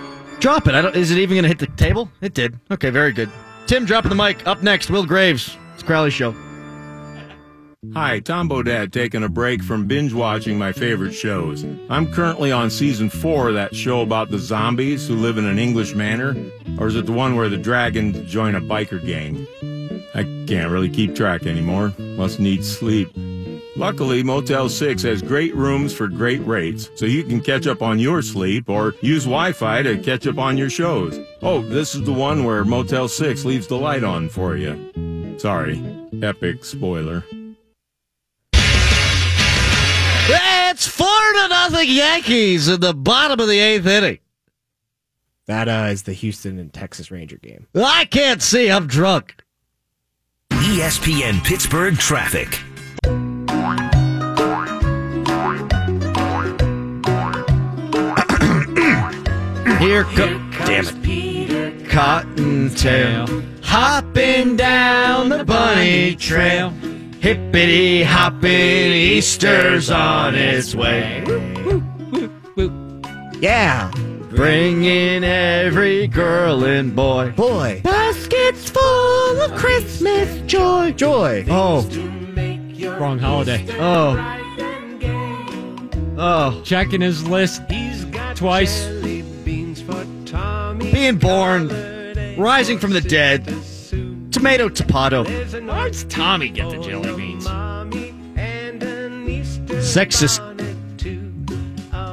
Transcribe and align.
Drop 0.42 0.68
it. 0.68 0.76
I 0.76 0.82
don't, 0.82 0.94
is 0.98 1.12
it 1.12 1.18
even 1.18 1.36
going 1.36 1.44
to 1.44 1.48
hit 1.48 1.60
the 1.60 1.68
table? 1.68 2.12
It 2.20 2.34
did. 2.34 2.60
Okay, 2.70 2.90
very 2.90 3.14
good. 3.14 3.30
Tim 3.68 3.86
dropping 3.86 4.10
the 4.10 4.16
mic. 4.16 4.46
Up 4.46 4.62
next, 4.62 4.90
Will 4.90 5.06
Graves. 5.06 5.56
It's 5.74 5.82
Crowley 5.82 6.10
Show. 6.10 6.36
Hi, 7.94 8.20
Tom 8.20 8.50
Bodett 8.50 8.92
taking 8.92 9.24
a 9.24 9.30
break 9.30 9.64
from 9.64 9.88
binge 9.88 10.12
watching 10.12 10.58
my 10.58 10.74
favorite 10.74 11.14
shows. 11.14 11.64
I'm 11.90 12.12
currently 12.12 12.52
on 12.52 12.70
season 12.70 13.10
four 13.10 13.48
of 13.48 13.54
that 13.56 13.74
show 13.74 14.02
about 14.02 14.30
the 14.30 14.40
zombies 14.40 15.08
who 15.08 15.16
live 15.16 15.38
in 15.38 15.46
an 15.46 15.58
English 15.58 15.96
manor, 15.96 16.36
or 16.80 16.88
is 16.88 16.98
it 16.98 17.06
the 17.06 17.14
one 17.14 17.38
where 17.38 17.48
the 17.48 17.58
dragons 17.58 18.30
join 18.30 18.56
a 18.56 18.62
biker 18.62 19.06
gang? 19.06 19.48
I 20.14 20.24
can't 20.48 20.70
really 20.70 20.90
keep 20.90 21.16
track 21.16 21.46
anymore. 21.46 21.94
Must 21.98 22.42
need 22.42 22.66
sleep. 22.66 23.10
Luckily, 23.76 24.22
Motel 24.22 24.70
6 24.70 25.02
has 25.02 25.24
great 25.24 25.56
rooms 25.56 25.94
for 25.94 26.08
great 26.08 26.46
rates, 26.46 26.92
so 26.96 27.08
you 27.08 27.24
can 27.24 27.42
catch 27.42 27.66
up 27.66 27.82
on 27.82 27.98
your 27.98 28.22
sleep 28.22 28.70
or 28.70 28.94
use 29.02 29.24
Wi 29.24 29.52
Fi 29.52 29.82
to 29.82 29.98
catch 29.98 30.28
up 30.28 30.38
on 30.38 30.58
your 30.58 30.70
shows. 30.70 31.20
Oh, 31.42 31.64
this 31.64 31.96
is 31.96 32.04
the 32.04 32.14
one 32.14 32.44
where 32.44 32.64
Motel 32.64 33.08
6 33.08 33.46
leaves 33.46 33.66
the 33.66 33.78
light 33.78 34.04
on 34.04 34.30
for 34.30 34.56
you. 34.58 35.36
Sorry, 35.40 35.84
epic 36.22 36.64
spoiler. 36.64 37.24
It's 40.26 40.88
four 40.88 41.08
to 41.08 41.48
nothing 41.50 41.90
Yankees 41.90 42.68
in 42.68 42.80
the 42.80 42.94
bottom 42.94 43.40
of 43.40 43.48
the 43.48 43.60
eighth 43.60 43.88
inning. 43.88 44.20
That 45.48 45.68
uh, 45.68 45.90
is 45.90 46.04
the 46.04 46.14
Houston 46.14 46.60
and 46.60 46.72
Texas 46.72 47.10
Ranger 47.10 47.38
game. 47.38 47.68
I 47.76 48.06
can't 48.06 48.42
see. 48.42 48.72
I'm 48.72 48.88
drunk. 48.88 49.44
ESPN 50.52 51.44
Pittsburgh 51.44 51.98
traffic. 51.98 52.62
Here 59.80 60.04
go. 60.16 60.40
Damn 60.66 60.88
it. 60.88 61.04
Peter 61.04 61.72
Cottontail. 61.90 63.28
Hopping 63.64 64.56
down 64.56 65.30
the 65.30 65.44
bunny 65.44 66.16
trail. 66.16 66.70
Hippity 67.20 68.04
hopping, 68.04 68.50
Easter's 68.50 69.90
on 69.92 70.36
its 70.36 70.74
way. 70.76 71.24
Yeah, 73.40 73.92
Bringing 74.30 75.24
every 75.24 76.08
girl 76.08 76.64
and 76.64 76.96
boy. 76.96 77.32
boy. 77.36 77.82
Baskets 77.84 78.70
full 78.70 79.42
of 79.42 79.54
Christmas 79.56 80.42
joy. 80.50 80.92
Joy. 80.94 81.46
Oh, 81.50 81.82
Wrong 83.00 83.20
holiday. 83.20 83.66
oh. 83.80 84.40
Oh, 86.16 86.62
Checking 86.64 87.02
his 87.02 87.28
list 87.28 87.62
twice. 88.36 88.86
being 89.04 91.18
born, 91.18 91.68
rising 92.38 92.78
from 92.78 92.92
the 92.92 93.02
dead, 93.02 93.46
tomato 94.32 94.70
tomato, 94.70 95.24
does 95.24 96.04
Tommy 96.06 96.50
get 96.50 96.70
the 96.70 96.78
jelly 96.78 97.16
beans? 97.16 97.48
sexist. 99.84 100.40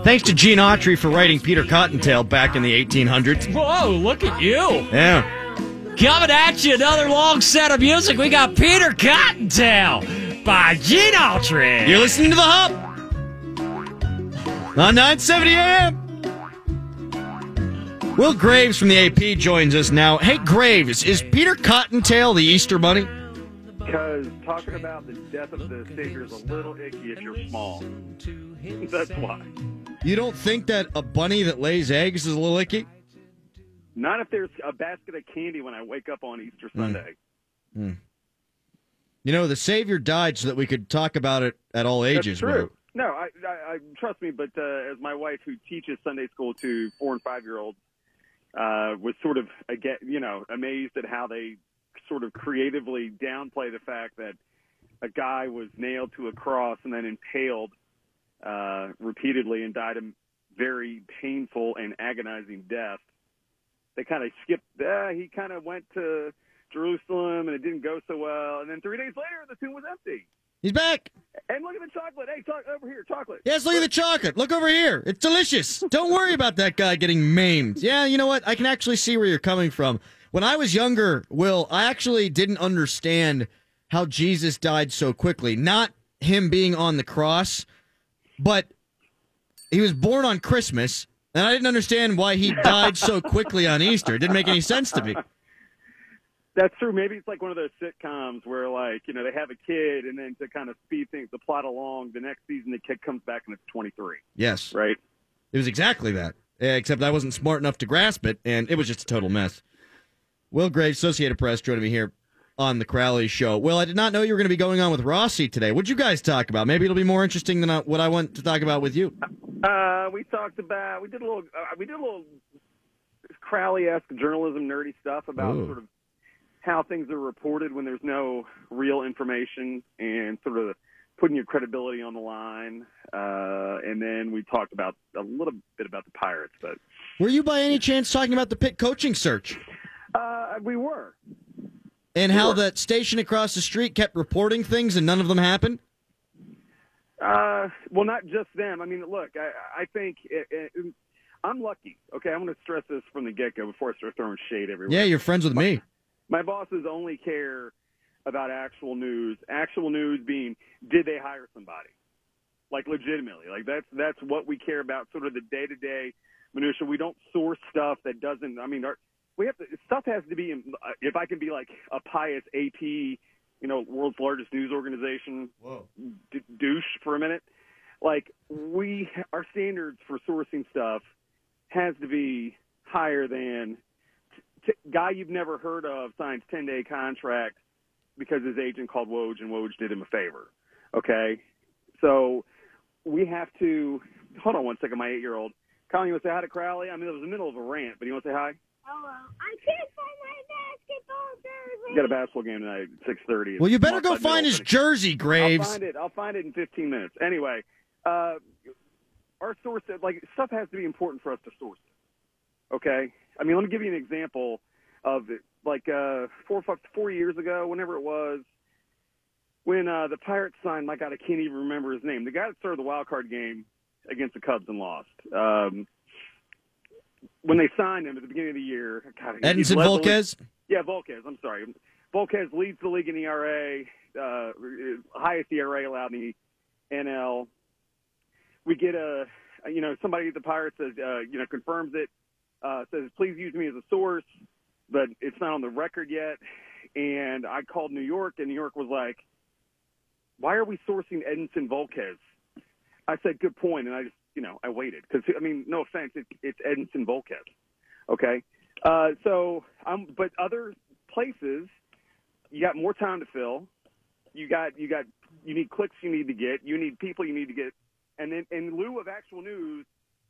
Thanks 0.02 0.24
to 0.24 0.34
Gene 0.34 0.58
Autry 0.58 0.98
for 0.98 1.08
writing 1.08 1.38
Peter 1.38 1.62
Cottontail 1.62 2.24
back 2.24 2.56
in 2.56 2.62
the 2.62 2.84
1800s. 2.84 3.52
Whoa, 3.52 3.90
look 3.90 4.24
at 4.24 4.40
you. 4.40 4.56
Yeah. 4.92 5.22
Coming 5.98 6.30
at 6.30 6.64
you, 6.64 6.74
another 6.74 7.08
long 7.10 7.42
set 7.42 7.70
of 7.70 7.80
music. 7.80 8.16
We 8.16 8.30
got 8.30 8.56
Peter 8.56 8.92
Cottontail 8.92 10.00
by 10.44 10.76
Gene 10.80 11.14
Autry. 11.14 11.86
You're 11.88 11.98
listening 11.98 12.30
to 12.30 12.36
The 12.36 12.42
Hub 12.42 12.72
on 14.78 14.94
970 14.94 15.50
AM. 15.52 15.96
Will 18.16 18.34
Graves 18.34 18.78
from 18.78 18.88
the 18.88 19.06
AP 19.06 19.38
joins 19.38 19.74
us 19.74 19.90
now. 19.90 20.18
Hey, 20.18 20.38
Graves, 20.38 21.04
is 21.04 21.22
Peter 21.22 21.54
Cottontail 21.54 22.34
the 22.34 22.44
Easter 22.44 22.78
Bunny? 22.78 23.08
Because 23.78 24.26
talking 24.44 24.74
about 24.74 25.06
the 25.06 25.14
death 25.14 25.52
of 25.52 25.68
the 25.68 25.86
Savior 25.96 26.24
is 26.24 26.32
a 26.32 26.36
little 26.36 26.78
icky 26.80 27.12
if 27.12 27.20
you're 27.20 27.48
small. 27.48 27.82
That's 28.62 29.10
why. 29.12 29.42
You 30.04 30.16
don't 30.16 30.36
think 30.36 30.66
that 30.66 30.88
a 30.94 31.02
bunny 31.02 31.42
that 31.44 31.60
lays 31.60 31.90
eggs 31.90 32.26
is 32.26 32.34
a 32.34 32.38
little 32.38 32.58
icky? 32.58 32.86
Not 33.96 34.20
if 34.20 34.30
there's 34.30 34.50
a 34.66 34.72
basket 34.72 35.14
of 35.14 35.22
candy 35.34 35.60
when 35.60 35.74
I 35.74 35.82
wake 35.82 36.08
up 36.08 36.22
on 36.22 36.40
Easter 36.40 36.68
hmm. 36.72 36.80
Sunday. 36.80 37.14
Hmm. 37.74 37.92
You 39.24 39.32
know, 39.32 39.46
the 39.46 39.56
Savior 39.56 39.98
died 39.98 40.38
so 40.38 40.48
that 40.48 40.56
we 40.56 40.66
could 40.66 40.88
talk 40.88 41.16
about 41.16 41.42
it 41.42 41.58
at 41.74 41.86
all 41.86 42.04
ages. 42.04 42.40
That's 42.40 42.52
true. 42.52 42.62
Will. 42.62 42.70
No, 42.94 43.04
I, 43.04 43.28
I, 43.46 43.74
I 43.74 43.78
trust 43.96 44.20
me, 44.20 44.30
but 44.30 44.50
uh, 44.56 44.90
as 44.90 44.98
my 45.00 45.14
wife, 45.14 45.38
who 45.44 45.56
teaches 45.68 45.98
Sunday 46.02 46.26
school 46.32 46.54
to 46.54 46.90
four 46.98 47.12
and 47.12 47.22
five 47.22 47.44
year 47.44 47.58
olds, 47.58 47.78
uh, 48.54 48.96
was 49.00 49.14
sort 49.22 49.38
of 49.38 49.46
again, 49.68 49.96
you 50.02 50.20
know, 50.20 50.44
amazed 50.52 50.96
at 50.96 51.04
how 51.06 51.26
they 51.28 51.56
sort 52.08 52.24
of 52.24 52.32
creatively 52.32 53.12
downplay 53.22 53.70
the 53.70 53.78
fact 53.84 54.16
that 54.16 54.32
a 55.02 55.08
guy 55.08 55.48
was 55.48 55.68
nailed 55.76 56.12
to 56.16 56.28
a 56.28 56.32
cross 56.32 56.78
and 56.82 56.92
then 56.92 57.04
impaled 57.04 57.70
uh, 58.44 58.88
repeatedly 58.98 59.62
and 59.62 59.72
died 59.72 59.96
a 59.96 60.00
very 60.56 61.02
painful 61.22 61.76
and 61.76 61.94
agonizing 61.98 62.64
death. 62.68 62.98
They 63.96 64.04
kind 64.04 64.24
of 64.24 64.30
skipped. 64.42 64.64
Uh, 64.80 65.08
he 65.08 65.30
kind 65.34 65.52
of 65.52 65.64
went 65.64 65.84
to 65.94 66.32
Jerusalem 66.72 67.48
and 67.48 67.50
it 67.50 67.62
didn't 67.62 67.82
go 67.82 68.00
so 68.06 68.16
well, 68.16 68.60
and 68.60 68.70
then 68.70 68.80
three 68.80 68.96
days 68.96 69.12
later 69.16 69.46
the 69.48 69.56
tomb 69.56 69.72
was 69.74 69.84
empty. 69.90 70.26
He's 70.62 70.72
back. 70.72 71.10
And 71.48 71.64
look 71.64 71.74
at 71.74 71.80
the 71.80 71.90
chocolate. 71.92 72.28
Hey, 72.34 72.42
talk 72.42 72.64
over 72.68 72.86
here, 72.86 73.02
chocolate. 73.08 73.40
Yes, 73.46 73.64
look 73.64 73.74
at 73.74 73.80
the 73.80 73.88
chocolate. 73.88 74.36
Look 74.36 74.52
over 74.52 74.68
here. 74.68 75.02
It's 75.06 75.18
delicious. 75.18 75.82
Don't 75.88 76.12
worry 76.12 76.34
about 76.34 76.56
that 76.56 76.76
guy 76.76 76.96
getting 76.96 77.32
maimed. 77.34 77.78
Yeah, 77.78 78.04
you 78.04 78.18
know 78.18 78.26
what? 78.26 78.46
I 78.46 78.54
can 78.54 78.66
actually 78.66 78.96
see 78.96 79.16
where 79.16 79.26
you're 79.26 79.38
coming 79.38 79.70
from. 79.70 80.00
When 80.32 80.44
I 80.44 80.56
was 80.56 80.74
younger, 80.74 81.24
Will, 81.30 81.66
I 81.70 81.84
actually 81.84 82.28
didn't 82.28 82.58
understand 82.58 83.48
how 83.88 84.04
Jesus 84.04 84.58
died 84.58 84.92
so 84.92 85.14
quickly. 85.14 85.56
Not 85.56 85.92
him 86.20 86.50
being 86.50 86.74
on 86.74 86.98
the 86.98 87.04
cross, 87.04 87.64
but 88.38 88.66
he 89.70 89.80
was 89.80 89.94
born 89.94 90.24
on 90.26 90.40
Christmas, 90.40 91.06
And 91.34 91.46
I 91.46 91.52
didn't 91.52 91.68
understand 91.68 92.18
why 92.18 92.36
he 92.36 92.52
died 92.52 92.96
so 92.96 93.20
quickly 93.20 93.66
on 93.66 93.82
Easter. 93.82 94.14
It 94.14 94.18
didn't 94.18 94.34
make 94.34 94.48
any 94.48 94.60
sense 94.60 94.90
to 94.92 95.02
me. 95.02 95.14
That's 96.56 96.74
true. 96.78 96.92
Maybe 96.92 97.14
it's 97.16 97.28
like 97.28 97.40
one 97.42 97.50
of 97.52 97.56
those 97.56 97.70
sitcoms 97.80 98.44
where, 98.44 98.68
like, 98.68 99.02
you 99.06 99.14
know, 99.14 99.22
they 99.22 99.32
have 99.32 99.50
a 99.50 99.54
kid, 99.66 100.04
and 100.04 100.18
then 100.18 100.34
to 100.40 100.48
kind 100.48 100.68
of 100.68 100.76
speed 100.84 101.08
things, 101.10 101.28
the 101.30 101.38
plot 101.38 101.64
along, 101.64 102.10
the 102.12 102.20
next 102.20 102.40
season 102.48 102.72
the 102.72 102.78
kid 102.80 103.00
comes 103.02 103.22
back 103.26 103.42
and 103.46 103.54
it's 103.54 103.62
23, 103.72 104.16
Yes. 104.34 104.74
right? 104.74 104.96
It 105.52 105.56
was 105.56 105.66
exactly 105.68 106.12
that. 106.12 106.34
Except 106.58 107.02
I 107.02 107.10
wasn't 107.10 107.32
smart 107.34 107.62
enough 107.62 107.78
to 107.78 107.86
grasp 107.86 108.26
it, 108.26 108.38
and 108.44 108.68
it 108.70 108.74
was 108.76 108.86
just 108.86 109.02
a 109.02 109.04
total 109.06 109.28
mess. 109.30 109.62
Will 110.50 110.68
Graves, 110.68 110.98
Associated 110.98 111.38
Press, 111.38 111.60
joining 111.60 111.82
me 111.84 111.88
here 111.88 112.12
on 112.58 112.78
the 112.80 112.84
Crowley 112.84 113.28
Show. 113.28 113.56
Will, 113.56 113.78
I 113.78 113.84
did 113.86 113.96
not 113.96 114.12
know 114.12 114.20
you 114.22 114.34
were 114.34 114.36
going 114.36 114.44
to 114.44 114.50
be 114.50 114.56
going 114.56 114.80
on 114.80 114.90
with 114.90 115.00
Rossi 115.00 115.48
today. 115.48 115.72
What'd 115.72 115.88
you 115.88 115.94
guys 115.94 116.20
talk 116.20 116.50
about? 116.50 116.66
Maybe 116.66 116.84
it'll 116.84 116.96
be 116.96 117.04
more 117.04 117.24
interesting 117.24 117.60
than 117.62 117.70
what 117.84 118.00
I 118.00 118.08
want 118.08 118.34
to 118.34 118.42
talk 118.42 118.60
about 118.60 118.82
with 118.82 118.94
you. 118.94 119.14
Uh, 119.64 120.10
we 120.12 120.24
talked 120.24 120.58
about 120.58 121.00
we 121.00 121.08
did 121.08 121.22
a 121.22 121.24
little 121.24 121.42
uh, 121.56 121.74
we 121.78 121.86
did 121.86 121.94
a 121.94 122.02
little 122.02 122.24
Crowley 123.40 123.86
esque 123.86 124.04
journalism 124.18 124.68
nerdy 124.68 124.92
stuff 125.00 125.28
about 125.28 125.54
Ooh. 125.54 125.66
sort 125.66 125.78
of 125.78 125.84
how 126.60 126.82
things 126.82 127.10
are 127.10 127.18
reported 127.18 127.72
when 127.72 127.84
there's 127.84 128.00
no 128.02 128.44
real 128.70 129.02
information 129.02 129.82
and 129.98 130.38
sort 130.44 130.58
of 130.58 130.76
putting 131.18 131.36
your 131.36 131.44
credibility 131.44 132.00
on 132.02 132.14
the 132.14 132.20
line. 132.20 132.86
Uh, 133.12 133.78
and 133.84 134.00
then 134.00 134.30
we 134.32 134.42
talked 134.44 134.72
about 134.72 134.94
a 135.18 135.22
little 135.22 135.52
bit 135.76 135.86
about 135.86 136.04
the 136.04 136.10
Pirates, 136.12 136.54
but 136.62 136.76
Were 137.18 137.28
you 137.28 137.42
by 137.42 137.60
any 137.62 137.78
chance 137.78 138.10
talking 138.12 138.32
about 138.32 138.48
the 138.50 138.56
Pitt 138.56 138.78
coaching 138.78 139.14
search 139.14 139.58
uh, 140.14 140.54
we 140.62 140.76
were. 140.76 141.14
and 142.14 142.32
how 142.32 142.48
Sure. 142.48 142.54
that 142.54 142.78
station 142.78 143.18
across 143.18 143.54
the 143.54 143.60
street 143.60 143.94
kept 143.94 144.14
reporting 144.16 144.64
things 144.64 144.96
and 144.96 145.04
none 145.06 145.20
of 145.20 145.28
them 145.28 145.38
happened? 145.38 145.78
Uh, 147.22 147.68
well, 147.90 148.06
not 148.06 148.24
just 148.24 148.48
them. 148.54 148.80
I 148.80 148.86
mean, 148.86 149.04
look, 149.06 149.30
I, 149.36 149.82
I 149.82 149.84
think 149.92 150.16
it, 150.24 150.46
it, 150.50 150.94
I'm 151.44 151.60
lucky. 151.60 151.98
Okay, 152.16 152.30
I'm 152.30 152.42
going 152.44 152.54
to 152.54 152.60
stress 152.62 152.82
this 152.88 153.02
from 153.12 153.26
the 153.26 153.32
get 153.32 153.54
go 153.54 153.66
before 153.66 153.90
I 153.90 153.96
start 153.98 154.16
throwing 154.16 154.36
shade 154.50 154.70
everywhere. 154.70 154.96
Yeah, 154.98 155.04
you're 155.04 155.18
friends 155.18 155.44
with 155.44 155.54
me. 155.54 155.82
My 156.30 156.42
bosses 156.42 156.84
only 156.88 157.16
care 157.18 157.72
about 158.24 158.50
actual 158.50 158.94
news. 158.94 159.36
Actual 159.50 159.90
news 159.90 160.20
being, 160.26 160.56
did 160.90 161.04
they 161.04 161.18
hire 161.20 161.48
somebody? 161.52 161.90
Like 162.72 162.86
legitimately, 162.86 163.46
like 163.50 163.66
that's 163.66 163.86
that's 163.92 164.18
what 164.22 164.46
we 164.46 164.56
care 164.56 164.78
about. 164.78 165.08
Sort 165.10 165.26
of 165.26 165.34
the 165.34 165.40
day 165.50 165.66
to 165.66 165.74
day 165.74 166.14
minutia. 166.54 166.86
We 166.86 166.96
don't 166.96 167.16
source 167.32 167.58
stuff 167.68 167.98
that 168.04 168.20
doesn't. 168.20 168.60
I 168.60 168.68
mean, 168.68 168.84
our, 168.84 168.96
we 169.36 169.46
have 169.46 169.56
to. 169.58 169.64
Stuff 169.86 170.04
has 170.06 170.22
to 170.28 170.36
be. 170.36 170.52
in- 170.52 170.72
uh, 170.86 170.92
If 171.02 171.16
I 171.16 171.26
can 171.26 171.40
be 171.40 171.50
like 171.50 171.68
a 171.90 171.98
pious 171.98 172.44
AP, 172.54 172.80
you 172.80 173.18
know, 173.62 173.84
world's 173.88 174.20
largest 174.20 174.52
news 174.52 174.70
organization, 174.72 175.48
d- 176.30 176.44
douche 176.60 176.84
for 177.02 177.16
a 177.16 177.18
minute. 177.18 177.42
Like 178.00 178.30
we, 178.48 179.10
our 179.32 179.44
standards 179.50 179.98
for 180.06 180.20
sourcing 180.28 180.64
stuff 180.70 181.02
has 181.70 181.96
to 182.00 182.06
be 182.06 182.56
higher 182.84 183.26
than 183.26 183.78
t- 184.66 184.90
guy 184.92 185.10
you've 185.10 185.28
never 185.28 185.58
heard 185.58 185.84
of 185.84 186.10
signs 186.18 186.42
10 186.50 186.66
day 186.66 186.82
contract 186.82 187.56
because 188.18 188.42
his 188.44 188.58
agent 188.58 188.88
called 188.88 189.08
Woj 189.08 189.40
and 189.40 189.50
Woj 189.50 189.70
did 189.78 189.90
him 189.92 190.02
a 190.02 190.06
favor. 190.06 190.50
Okay. 190.96 191.40
So 192.00 192.44
we 193.04 193.26
have 193.26 193.48
to 193.58 194.00
hold 194.42 194.56
on 194.56 194.64
one 194.64 194.76
second. 194.80 194.98
My 194.98 195.08
eight 195.08 195.20
year 195.20 195.34
old 195.34 195.52
Colin, 195.90 196.06
you 196.06 196.12
want 196.14 196.22
to 196.22 196.28
say 196.28 196.32
hi 196.32 196.40
to 196.40 196.48
Crowley? 196.48 196.88
I 196.90 196.96
mean, 196.96 197.08
it 197.08 197.12
was 197.12 197.18
in 197.18 197.26
the 197.26 197.30
middle 197.30 197.48
of 197.48 197.56
a 197.56 197.62
rant, 197.62 197.96
but 197.98 198.06
you 198.06 198.12
want 198.12 198.24
to 198.24 198.30
say 198.30 198.34
hi? 198.34 198.52
Hello. 198.82 199.08
I 199.10 199.56
can't 199.64 199.90
find 199.96 200.16
my 200.22 200.38
basketball 200.48 201.30
jersey. 201.42 201.90
We 201.90 201.96
got 201.96 202.04
a 202.04 202.08
basketball 202.08 202.42
game 202.42 202.60
tonight 202.60 202.82
at 202.82 203.06
six 203.06 203.20
thirty. 203.26 203.58
Well, 203.58 203.68
you 203.70 203.78
better 203.78 204.00
go 204.00 204.16
find 204.16 204.46
his 204.46 204.60
jersey, 204.60 205.14
Graves. 205.16 205.66
I'll 205.66 205.72
find 205.72 205.82
it. 205.82 205.96
I'll 205.96 206.08
find 206.10 206.36
it 206.36 206.46
in 206.46 206.52
15 206.52 206.88
minutes. 206.90 207.14
Anyway, 207.20 207.62
uh, 208.06 208.34
our 209.40 209.56
source, 209.62 209.82
like 210.02 210.22
stuff 210.34 210.50
has 210.50 210.68
to 210.70 210.76
be 210.76 210.84
important 210.84 211.22
for 211.22 211.32
us 211.32 211.38
to 211.44 211.50
source 211.58 211.78
it. 211.86 212.74
Okay. 212.74 213.12
I 213.40 213.44
mean, 213.44 213.56
let 213.56 213.64
me 213.64 213.70
give 213.70 213.82
you 213.82 213.88
an 213.88 213.96
example 213.96 214.60
of 215.04 215.30
it. 215.30 215.40
Like 215.64 215.88
uh, 215.88 216.26
four, 216.46 216.62
four 216.94 217.10
years 217.10 217.36
ago, 217.38 217.66
whenever 217.66 217.96
it 217.96 218.02
was, 218.02 218.40
when 219.64 219.88
uh, 219.88 220.08
the 220.08 220.16
Pirates 220.18 220.56
signed 220.62 220.86
my 220.86 220.96
God, 220.96 221.12
I 221.12 221.16
can't 221.16 221.40
even 221.40 221.54
remember 221.54 221.92
his 221.92 222.02
name. 222.04 222.24
The 222.24 222.30
guy 222.30 222.48
that 222.48 222.58
started 222.58 222.78
the 222.78 222.82
wild 222.84 223.06
card 223.06 223.30
game 223.30 223.64
against 224.10 224.34
the 224.34 224.40
Cubs 224.40 224.64
and 224.68 224.78
lost. 224.78 225.08
Um, 225.34 225.86
when 227.42 227.58
they 227.58 227.68
signed 227.76 228.06
him 228.06 228.16
at 228.16 228.22
the 228.22 228.28
beginning 228.28 228.50
of 228.50 228.54
the 228.56 228.62
year, 228.62 229.02
God, 229.20 229.36
Edinson 229.42 229.76
led 229.76 229.86
the 229.86 229.90
league- 229.92 230.02
Volquez? 230.04 230.36
yeah, 230.68 230.82
Volquez. 230.82 231.20
I'm 231.26 231.38
sorry. 231.42 231.66
Volquez 232.14 232.52
leads 232.52 232.78
the 232.80 232.88
league 232.88 233.08
in 233.08 233.16
ERA, 233.16 233.82
uh, 234.20 234.52
highest 235.14 235.52
ERA 235.52 235.88
allowed 235.88 236.12
in 236.14 236.20
the 236.20 236.34
NL. 236.96 237.46
We 238.64 238.74
get 238.74 238.94
a, 238.94 239.26
you 239.70 239.80
know, 239.80 239.94
somebody 240.02 240.28
at 240.28 240.34
the 240.34 240.40
Pirates 240.40 240.76
says, 240.78 240.92
uh, 240.98 241.20
you 241.20 241.38
know, 241.38 241.46
confirms 241.46 241.92
it, 241.94 242.08
uh, 242.62 242.84
says, 242.90 243.10
please 243.16 243.36
use 243.36 243.54
me 243.54 243.66
as 243.66 243.74
a 243.74 243.82
source, 243.88 244.24
but 244.90 245.08
it's 245.20 245.36
not 245.40 245.52
on 245.52 245.60
the 245.60 245.68
record 245.68 246.08
yet. 246.10 246.38
And 246.96 247.46
I 247.46 247.62
called 247.62 247.92
New 247.92 248.00
York, 248.00 248.34
and 248.38 248.48
New 248.48 248.54
York 248.54 248.76
was 248.76 248.88
like, 248.90 249.16
why 250.38 250.54
are 250.54 250.64
we 250.64 250.78
sourcing 250.88 251.20
Edinson 251.28 251.68
Volquez? 251.68 252.16
I 253.06 253.16
said, 253.22 253.38
good 253.38 253.56
point. 253.56 253.86
and 253.86 253.94
I 253.94 254.04
just, 254.04 254.14
you 254.34 254.42
know, 254.42 254.58
I 254.64 254.68
waited 254.68 255.04
because 255.06 255.22
I 255.36 255.40
mean, 255.40 255.64
no 255.68 255.82
offense, 255.82 256.12
it, 256.14 256.26
it's 256.42 256.58
Edinson 256.66 257.06
Volquez. 257.06 257.44
Okay, 258.08 258.42
uh, 258.84 259.10
so 259.22 259.64
um, 259.86 260.08
but 260.16 260.30
other 260.38 260.72
places, 261.12 261.68
you 262.50 262.60
got 262.60 262.76
more 262.76 262.94
time 262.94 263.20
to 263.20 263.26
fill. 263.32 263.64
You 264.32 264.48
got 264.48 264.78
you 264.78 264.88
got 264.88 265.04
you 265.44 265.54
need 265.54 265.70
clicks 265.70 265.94
you 266.02 266.10
need 266.10 266.28
to 266.28 266.34
get. 266.34 266.60
You 266.64 266.78
need 266.78 266.98
people 266.98 267.24
you 267.24 267.34
need 267.34 267.48
to 267.48 267.54
get, 267.54 267.72
and 268.18 268.32
then 268.32 268.46
in 268.50 268.76
lieu 268.76 268.98
of 268.98 269.08
actual 269.08 269.42
news, 269.42 269.86